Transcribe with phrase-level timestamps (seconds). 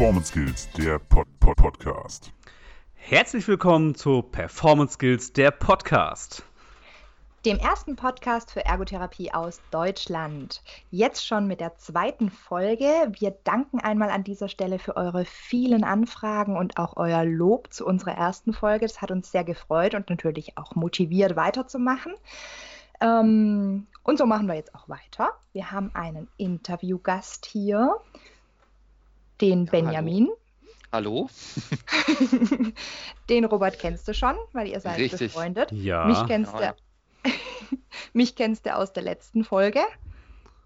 [0.00, 2.32] Performance Skills, der Pod -Pod Podcast.
[2.94, 6.42] Herzlich willkommen zu Performance Skills, der Podcast.
[7.44, 10.62] Dem ersten Podcast für Ergotherapie aus Deutschland.
[10.90, 12.86] Jetzt schon mit der zweiten Folge.
[13.18, 17.84] Wir danken einmal an dieser Stelle für eure vielen Anfragen und auch euer Lob zu
[17.84, 18.86] unserer ersten Folge.
[18.86, 22.14] Das hat uns sehr gefreut und natürlich auch motiviert, weiterzumachen.
[23.02, 25.32] Ähm, und so machen wir jetzt auch weiter.
[25.52, 27.96] Wir haben einen Interviewgast hier,
[29.40, 30.28] den ja, Benjamin.
[30.92, 31.30] Hallo.
[33.28, 35.32] den Robert kennst du schon, weil ihr seid Richtig.
[35.32, 35.70] befreundet.
[35.72, 36.04] Ja.
[36.04, 36.74] Mich kennst, ja.
[37.22, 37.30] Du,
[38.12, 39.80] mich kennst du aus der letzten Folge.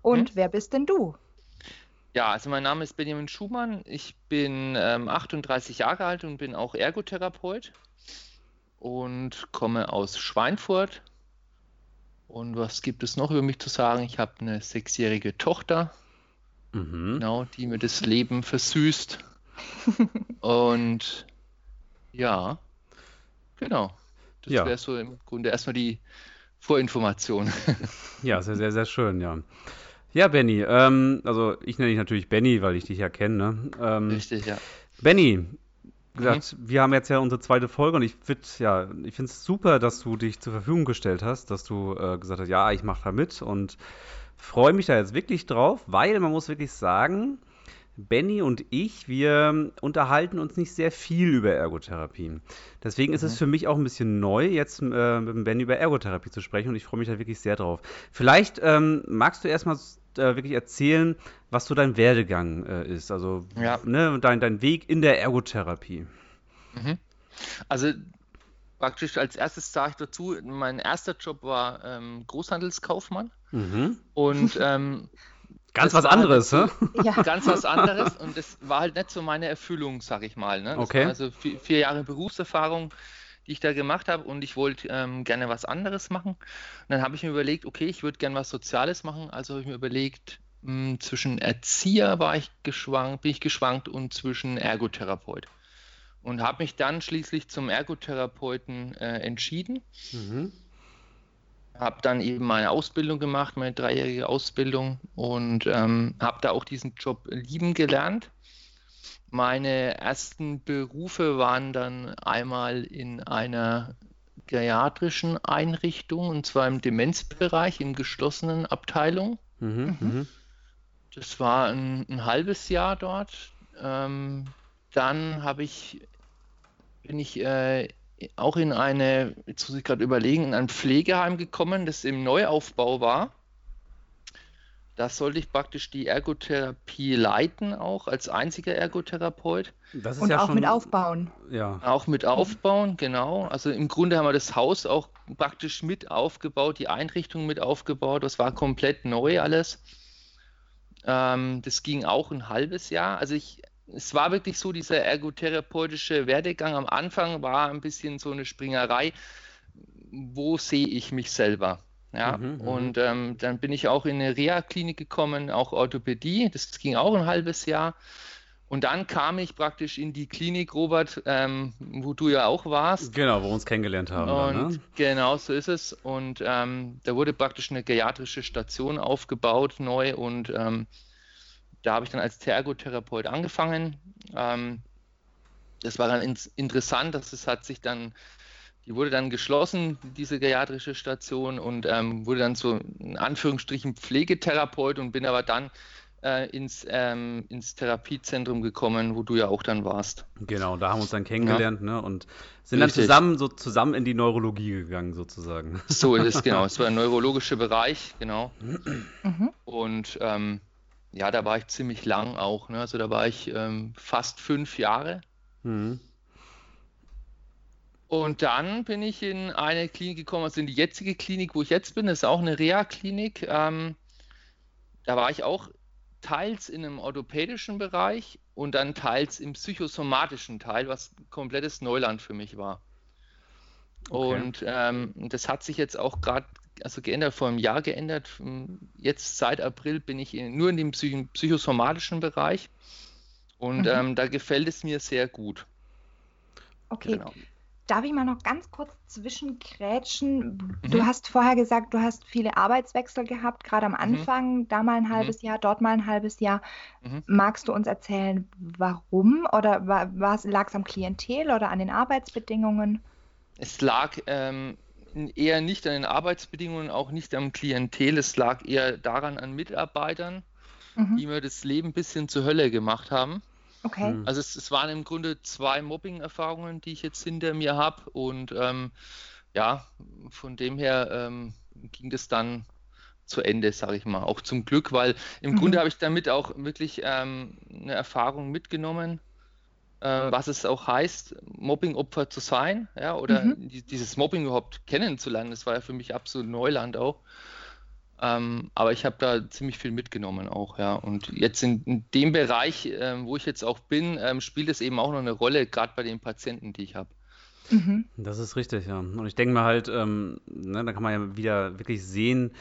[0.01, 0.37] Und hm?
[0.37, 1.15] wer bist denn du?
[2.15, 3.83] Ja, also mein Name ist Benjamin Schumann.
[3.87, 7.73] Ich bin ähm, 38 Jahre alt und bin auch Ergotherapeut
[8.79, 11.03] und komme aus Schweinfurt.
[12.29, 14.05] Und was gibt es noch über mich zu sagen?
[14.05, 15.93] Ich habe eine sechsjährige Tochter,
[16.75, 17.15] mhm.
[17.15, 19.19] genau, die mir das Leben versüßt.
[20.41, 21.27] Und
[22.13, 22.59] ja,
[23.57, 23.97] genau.
[24.43, 24.67] Das ja.
[24.67, 25.99] wäre so im Grunde erstmal die
[26.61, 27.51] Vorinformation.
[28.23, 29.39] ja, sehr, sehr, sehr schön, ja.
[30.13, 33.37] Ja, Benny, ähm, also ich nenne dich natürlich Benny, weil ich dich ja kenne.
[33.37, 33.71] Ne?
[33.81, 34.59] Ähm, Richtig, ja.
[35.01, 35.45] Benny,
[36.15, 36.69] gesagt, mhm.
[36.69, 39.79] wir haben jetzt ja unsere zweite Folge und ich finde ja, ich finde es super,
[39.79, 43.03] dass du dich zur Verfügung gestellt hast, dass du äh, gesagt hast, ja, ich mache
[43.05, 43.77] da mit und
[44.45, 47.39] freue mich da jetzt wirklich drauf, weil man muss wirklich sagen,
[47.97, 52.41] Benny und ich, wir unterhalten uns nicht sehr viel über Ergotherapie.
[52.83, 53.17] Deswegen mhm.
[53.17, 53.39] ist es mhm.
[53.39, 56.77] für mich auch ein bisschen neu, jetzt äh, mit Benny über Ergotherapie zu sprechen und
[56.77, 57.81] ich freue mich da wirklich sehr drauf.
[58.11, 59.77] Vielleicht ähm, magst du erstmal
[60.17, 61.17] äh, wirklich erzählen,
[61.51, 63.79] was so dein Werdegang äh, ist, also ja.
[63.85, 66.07] ne, dein, dein Weg in der Ergotherapie.
[66.75, 66.99] Mhm.
[67.69, 67.93] Also
[68.85, 73.99] praktisch als erstes sage ich dazu, mein erster Job war ähm, Großhandelskaufmann mhm.
[74.13, 75.09] und ähm,
[75.73, 76.71] Ganz was anderes, halt
[77.03, 77.23] ja.
[77.23, 80.61] Ganz was anderes und das war halt nicht so meine Erfüllung, sag ich mal.
[80.61, 80.77] Ne?
[80.79, 81.05] okay.
[81.05, 82.93] also vier, vier, Jahre Berufserfahrung,
[83.47, 86.33] die ich da gemacht habe und ich wollte ähm, gerne was anderes machen.
[86.33, 89.31] Und dann habe ich mir überlegt, okay, ich würde gerne was Soziales machen.
[89.31, 93.89] Also habe ich mir überlegt, mh, hm, zwischen Erzieher war ich geschwankt, bin ich geschwankt
[93.89, 95.47] und zwischen Ergotherapeut.
[96.25, 99.83] Und habe mich dann schließlich zum Ergotherapeuten äh, entschieden.
[100.13, 100.53] Mhm
[101.79, 106.95] habe dann eben meine Ausbildung gemacht, meine dreijährige Ausbildung und ähm, habe da auch diesen
[106.95, 108.31] Job lieben gelernt.
[109.31, 113.97] Meine ersten Berufe waren dann einmal in einer
[114.47, 119.39] geriatrischen Einrichtung und zwar im Demenzbereich in geschlossenen Abteilung.
[119.59, 120.29] Mhm, mhm.
[121.15, 123.53] Das war ein, ein, halbes Jahr dort.
[123.81, 124.47] Ähm,
[124.93, 126.01] dann habe ich
[127.07, 127.89] bin ich äh,
[128.37, 133.01] auch in eine, jetzt muss ich gerade überlegen, in ein Pflegeheim gekommen, das im Neuaufbau
[133.01, 133.33] war.
[134.97, 139.73] Da sollte ich praktisch die Ergotherapie leiten, auch als einziger Ergotherapeut.
[139.93, 141.33] Das ist Und ja auch schon, mit aufbauen.
[141.51, 141.81] Ja.
[141.83, 143.47] Auch mit aufbauen, genau.
[143.47, 148.23] Also im Grunde haben wir das Haus auch praktisch mit aufgebaut, die Einrichtung mit aufgebaut.
[148.23, 149.83] Das war komplett neu alles.
[151.05, 153.19] Ähm, das ging auch ein halbes Jahr.
[153.19, 158.31] Also ich es war wirklich so, dieser ergotherapeutische Werdegang am Anfang war ein bisschen so
[158.31, 159.13] eine Springerei.
[160.11, 161.81] Wo sehe ich mich selber?
[162.13, 166.49] Ja, mhm, mhm, und ähm, dann bin ich auch in eine Reha-Klinik gekommen, auch Orthopädie.
[166.51, 167.95] Das ging auch ein halbes Jahr.
[168.69, 173.15] Und dann kam ich praktisch in die Klinik, Robert, ähm, wo du ja auch warst.
[173.15, 174.31] Genau, wo wir uns kennengelernt haben.
[174.31, 174.81] Und dann, ne?
[174.97, 175.93] Genau, so ist es.
[175.93, 180.15] Und ähm, da wurde praktisch eine geriatrische Station aufgebaut, neu.
[180.17, 180.87] Und ähm,
[181.85, 183.97] da habe ich dann als Ergotherapeut angefangen.
[184.35, 184.81] Ähm,
[185.83, 188.15] das war dann in interessant, dass es hat sich dann,
[188.87, 194.99] die wurde dann geschlossen, diese geriatrische Station, und ähm, wurde dann so in Anführungsstrichen Pflegetherapeut
[194.99, 195.71] und bin aber dann
[196.23, 200.25] äh, ins, ähm, ins Therapiezentrum gekommen, wo du ja auch dann warst.
[200.41, 201.87] Genau, da haben wir uns dann kennengelernt ja.
[201.87, 202.27] ne, und
[202.63, 202.95] sind Richtig.
[202.95, 205.83] dann zusammen so zusammen in die Neurologie gegangen, sozusagen.
[205.89, 206.65] So ist es, genau.
[206.65, 208.53] Es war ein neurologischer Bereich, genau.
[209.23, 209.51] Mhm.
[209.67, 210.61] Und ähm,
[211.15, 212.69] ja, da war ich ziemlich lang auch.
[212.69, 212.81] Ne?
[212.81, 215.21] Also da war ich ähm, fast fünf Jahre.
[215.63, 216.01] Mhm.
[218.09, 221.71] Und dann bin ich in eine Klinik gekommen, also in die jetzige Klinik, wo ich
[221.71, 222.07] jetzt bin.
[222.07, 223.47] Das ist auch eine Reha-Klinik.
[223.49, 223.97] Ähm,
[225.05, 225.69] da war ich auch
[226.21, 232.35] teils in einem orthopädischen Bereich und dann teils im psychosomatischen Teil, was komplettes Neuland für
[232.35, 232.81] mich war.
[234.11, 234.43] Okay.
[234.43, 236.47] Und ähm, das hat sich jetzt auch gerade
[236.83, 238.41] also geändert, vor einem Jahr geändert.
[238.97, 242.69] Jetzt seit April bin ich in, nur in dem Psych psychosomatischen Bereich
[243.59, 243.89] und mhm.
[243.89, 245.67] ähm, da gefällt es mir sehr gut.
[246.89, 247.13] Okay.
[247.13, 247.33] Genau.
[247.87, 250.79] Darf ich mal noch ganz kurz zwischengrätschen?
[250.83, 250.91] Mhm.
[250.91, 253.99] Du hast vorher gesagt, du hast viele Arbeitswechsel gehabt, gerade am mhm.
[253.99, 254.69] Anfang, mhm.
[254.69, 255.49] da mal ein halbes mhm.
[255.49, 256.63] Jahr, dort mal ein halbes Jahr.
[257.03, 257.23] Mhm.
[257.27, 259.47] Magst du uns erzählen, warum?
[259.53, 263.03] Oder lag es am Klientel oder an den Arbeitsbedingungen?
[263.59, 264.79] Es lag ähm,
[265.35, 268.19] eher nicht an den Arbeitsbedingungen, auch nicht am Klientel.
[268.19, 270.43] Es lag eher daran an Mitarbeitern,
[270.97, 271.17] mhm.
[271.17, 273.43] die mir das Leben ein bisschen zur Hölle gemacht haben.
[273.85, 274.13] Okay.
[274.13, 274.27] Hm.
[274.27, 278.09] Also es, es, waren im Grunde zwei Mobbing-Erfahrungen, die ich jetzt hinter mir habe.
[278.11, 278.93] Und ähm,
[279.53, 279.87] ja,
[280.31, 281.53] von dem her ähm,
[281.93, 282.65] ging das dann
[283.27, 284.23] zu Ende, sage ich mal.
[284.23, 285.57] Auch zum Glück, weil im mhm.
[285.57, 289.21] Grunde habe ich damit auch wirklich ähm, eine Erfahrung mitgenommen,
[290.01, 293.69] was es auch heißt, Mobbing-Opfer zu sein, ja, oder mhm.
[293.69, 295.51] die, dieses Mobbing überhaupt kennenzulernen.
[295.51, 297.21] Das war ja für mich absolut Neuland auch.
[298.21, 300.95] Ähm, aber ich habe da ziemlich viel mitgenommen auch, ja.
[300.95, 304.81] Und jetzt in, in dem Bereich, ähm, wo ich jetzt auch bin, ähm, spielt es
[304.81, 307.09] eben auch noch eine Rolle, gerade bei den Patienten, die ich habe.
[307.71, 308.05] Mhm.
[308.17, 308.99] Das ist richtig, ja.
[308.99, 312.53] Und ich denke mal halt, ähm, ne, da kann man ja wieder wirklich sehen,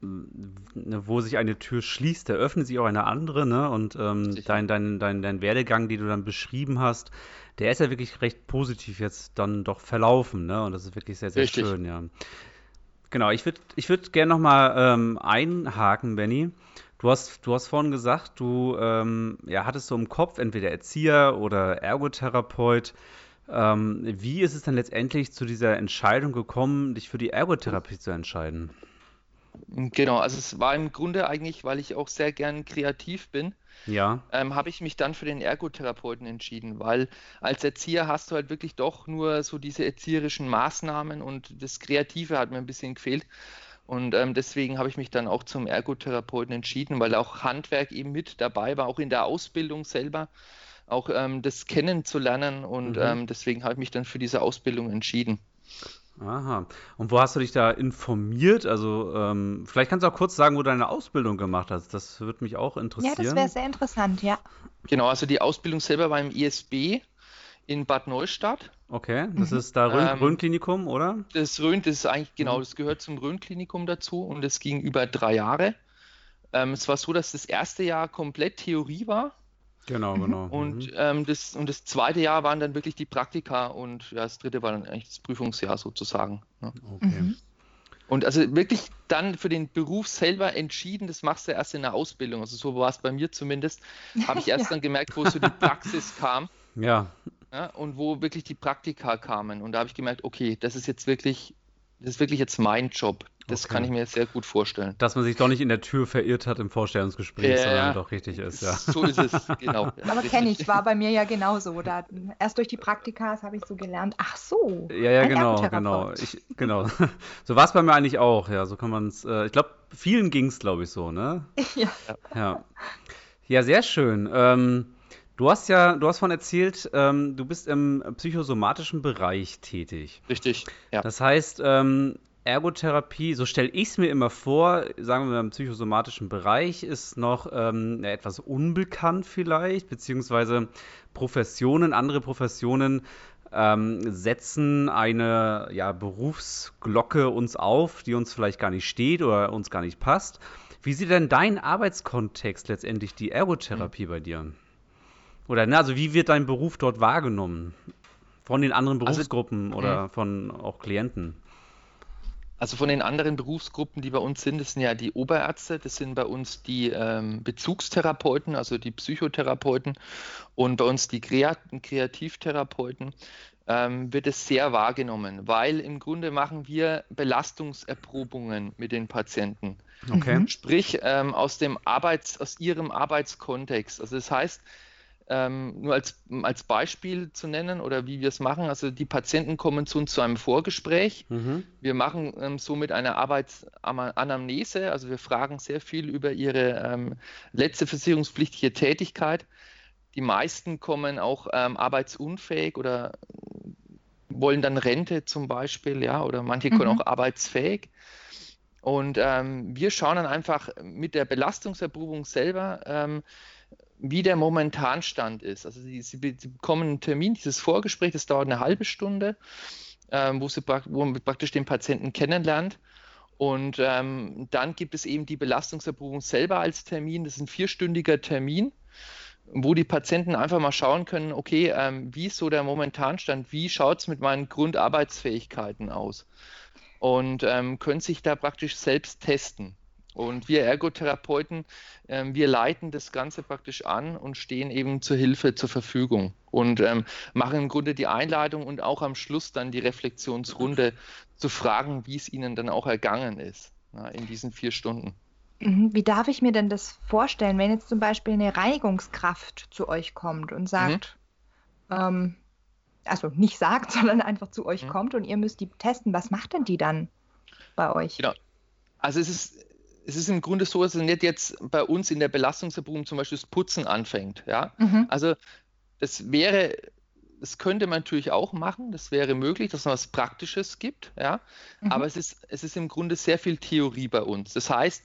[0.00, 3.70] ne, wo sich eine Tür schließt, da öffnet sich auch eine andere, ne?
[3.70, 7.10] Und ähm, dein, dein, dein, dein Werdegang, den du dann beschrieben hast,
[7.58, 10.62] der ist ja wirklich recht positiv jetzt dann doch verlaufen, ne?
[10.64, 11.66] Und das ist wirklich sehr, sehr Richtig.
[11.66, 12.02] schön, ja.
[13.10, 16.50] Genau, ich würde ich würd gerne nochmal ähm, einhaken, Benny.
[16.98, 21.36] Du hast, du hast vorhin gesagt, du ähm, ja, hattest so im Kopf entweder Erzieher
[21.38, 22.94] oder Ergotherapeut.
[23.48, 28.10] Ähm, wie ist es dann letztendlich zu dieser Entscheidung gekommen, dich für die Ergotherapie zu
[28.10, 28.70] entscheiden?
[29.68, 33.54] Genau, also es war im Grunde eigentlich, weil ich auch sehr gern kreativ bin,
[33.86, 34.22] ja.
[34.32, 37.08] ähm, habe ich mich dann für den Ergotherapeuten entschieden, weil
[37.40, 42.38] als Erzieher hast du halt wirklich doch nur so diese erzieherischen Maßnahmen und das Kreative
[42.38, 43.26] hat mir ein bisschen gefehlt.
[43.86, 48.12] Und ähm, deswegen habe ich mich dann auch zum Ergotherapeuten entschieden, weil auch Handwerk eben
[48.12, 50.28] mit dabei war, auch in der Ausbildung selber,
[50.86, 52.64] auch ähm, das kennenzulernen.
[52.64, 53.02] Und mhm.
[53.02, 55.38] Ähm, deswegen habe ich mich dann für diese Ausbildung entschieden.
[56.20, 56.66] Aha.
[56.96, 58.66] Und wo hast du dich da informiert?
[58.66, 61.92] Also, ähm, vielleicht kannst du auch kurz sagen, wo du deine Ausbildung gemacht hast.
[61.92, 63.14] Das würde mich auch interessieren.
[63.18, 64.38] Ja, das wäre sehr interessant, ja.
[64.86, 67.00] Genau, also die Ausbildung selber war im ISB
[67.66, 68.70] in Bad Neustadt.
[68.88, 69.58] Okay, das mhm.
[69.58, 71.24] ist da Rhön, ähm, Rhön-Klinikum, oder?
[71.32, 72.60] Das Rhön, das ist eigentlich, genau, mhm.
[72.60, 75.74] das gehört zum Rhön-Klinikum dazu und es ging über drei Jahre.
[76.52, 79.32] Ähm, es war so, dass das erste Jahr komplett Theorie war
[79.86, 80.22] Genau, mhm.
[80.22, 80.46] genau.
[80.46, 80.96] Und, mhm.
[80.96, 84.62] ähm, das, und das zweite Jahr waren dann wirklich die Praktika und ja, das dritte
[84.62, 86.42] war dann eigentlich das Prüfungsjahr sozusagen.
[86.60, 86.72] Ne?
[86.94, 87.06] Okay.
[87.06, 87.36] Mhm.
[88.06, 91.94] Und also wirklich dann für den Beruf selber entschieden, das machst du erst in der
[91.94, 92.42] Ausbildung.
[92.42, 93.80] Also so war es bei mir zumindest.
[94.26, 94.70] Habe ich erst ja.
[94.70, 96.48] dann gemerkt, wo so die Praxis kam.
[96.76, 97.10] Ja.
[97.52, 97.66] ja.
[97.68, 99.62] Und wo wirklich die Praktika kamen.
[99.62, 101.54] Und da habe ich gemerkt, okay, das ist jetzt wirklich,
[102.04, 103.24] das ist wirklich jetzt mein Job.
[103.46, 103.74] Das okay.
[103.74, 104.94] kann ich mir sehr gut vorstellen.
[104.96, 108.10] Dass man sich doch nicht in der Tür verirrt hat im Vorstellungsgespräch, ja, sondern doch
[108.10, 108.72] richtig ist, ja.
[108.72, 109.92] So ist es, genau.
[110.08, 111.82] Aber kenne ich, war bei mir ja genauso.
[111.82, 112.06] Da,
[112.38, 114.88] erst durch die Praktikas habe ich so gelernt, ach so.
[114.90, 116.12] Ja, ja, genau, genau.
[116.12, 116.86] Ich, genau.
[117.44, 118.64] So war es bei mir eigentlich auch, ja.
[118.64, 121.44] So kann man es, äh, ich glaube, vielen ging es, glaube ich, so, ne?
[121.74, 121.90] Ja.
[122.34, 122.64] Ja,
[123.46, 124.28] ja sehr schön.
[124.32, 124.93] Ähm,
[125.36, 130.22] Du hast ja, du hast von erzählt, ähm, du bist im psychosomatischen Bereich tätig.
[130.28, 131.02] Richtig, ja.
[131.02, 136.28] Das heißt, ähm, Ergotherapie, so stelle ich es mir immer vor, sagen wir im psychosomatischen
[136.28, 140.68] Bereich, ist noch ähm, etwas unbekannt vielleicht, beziehungsweise
[141.14, 143.02] Professionen, andere Professionen
[143.50, 149.70] ähm, setzen eine ja, Berufsglocke uns auf, die uns vielleicht gar nicht steht oder uns
[149.70, 150.38] gar nicht passt.
[150.82, 154.52] Wie sieht denn dein Arbeitskontext letztendlich die Ergotherapie bei dir?
[155.48, 157.74] Oder na, also wie wird dein Beruf dort wahrgenommen?
[158.44, 161.34] Von den anderen also, Berufsgruppen also, oder von auch Klienten?
[162.58, 165.96] Also von den anderen Berufsgruppen, die bei uns sind, das sind ja die Oberärzte, das
[165.96, 169.94] sind bei uns die ähm, Bezugstherapeuten, also die Psychotherapeuten
[170.54, 173.12] und bei uns die Kreativtherapeuten,
[173.66, 179.78] ähm, wird es sehr wahrgenommen, weil im Grunde machen wir Belastungserprobungen mit den Patienten.
[180.10, 180.44] Okay.
[180.48, 184.00] Sprich, ähm, aus, dem Arbeits-, aus ihrem Arbeitskontext.
[184.00, 184.62] Also das heißt,
[185.28, 188.64] ähm, nur als, als Beispiel zu nennen oder wie wir es machen.
[188.64, 191.26] Also die Patienten kommen zu uns zu einem Vorgespräch.
[191.28, 191.64] Mhm.
[191.80, 194.92] Wir machen ähm, somit eine Arbeitsanamnese.
[194.92, 197.14] Also wir fragen sehr viel über ihre ähm,
[197.52, 199.46] letzte versicherungspflichtige Tätigkeit.
[200.14, 203.12] Die meisten kommen auch ähm, arbeitsunfähig oder
[204.28, 206.78] wollen dann Rente zum Beispiel, ja, oder manche mhm.
[206.78, 207.88] können auch arbeitsfähig.
[208.80, 213.22] Und ähm, wir schauen dann einfach mit der Belastungserprobung selber, ähm,
[213.98, 215.66] wie der Momentanstand ist.
[215.66, 219.36] Also Sie, Sie, bekommen einen Termin, dieses Vorgespräch, das dauert eine halbe Stunde,
[220.10, 222.78] ähm, wo, Sie, wo man praktisch den Patienten kennenlernt.
[223.36, 227.24] Und ähm, dann gibt es eben die Belastungserprobung selber als Termin.
[227.24, 228.72] Das ist ein vierstündiger Termin,
[229.46, 233.68] wo die Patienten einfach mal schauen können, okay, ähm, wie ist so der Momentanstand, wie
[233.68, 236.26] schaut es mit meinen Grundarbeitsfähigkeiten aus?
[236.98, 239.76] Und ähm, können sich da praktisch selbst testen.
[240.14, 241.64] Und wir Ergotherapeuten,
[242.08, 246.80] ähm, wir leiten das Ganze praktisch an und stehen eben zur Hilfe zur Verfügung und
[246.80, 247.04] ähm,
[247.34, 250.94] machen im Grunde die Einladung und auch am Schluss dann die Reflexionsrunde
[251.36, 255.14] zu fragen, wie es ihnen dann auch ergangen ist na, in diesen vier Stunden.
[255.60, 255.94] Mhm.
[255.94, 260.14] Wie darf ich mir denn das vorstellen, wenn jetzt zum Beispiel eine Reinigungskraft zu euch
[260.14, 261.16] kommt und sagt,
[261.88, 261.96] mhm.
[261.96, 262.36] ähm,
[263.04, 264.88] also nicht sagt, sondern einfach zu euch mhm.
[264.88, 267.08] kommt und ihr müsst die testen, was macht denn die dann
[267.74, 268.16] bei euch?
[268.16, 268.32] Genau.
[268.98, 269.63] Also es ist,
[270.06, 273.18] es ist im Grunde so, dass es nicht jetzt bei uns in der Belastungserprobung zum
[273.18, 274.44] Beispiel das Putzen anfängt.
[274.46, 274.72] Ja?
[274.78, 275.06] Mhm.
[275.08, 275.34] Also
[275.98, 276.76] das wäre,
[277.40, 281.40] das könnte man natürlich auch machen, das wäre möglich, dass man was Praktisches gibt, ja.
[281.80, 281.92] Mhm.
[281.92, 284.52] Aber es ist, es ist im Grunde sehr viel Theorie bei uns.
[284.52, 285.02] Das heißt,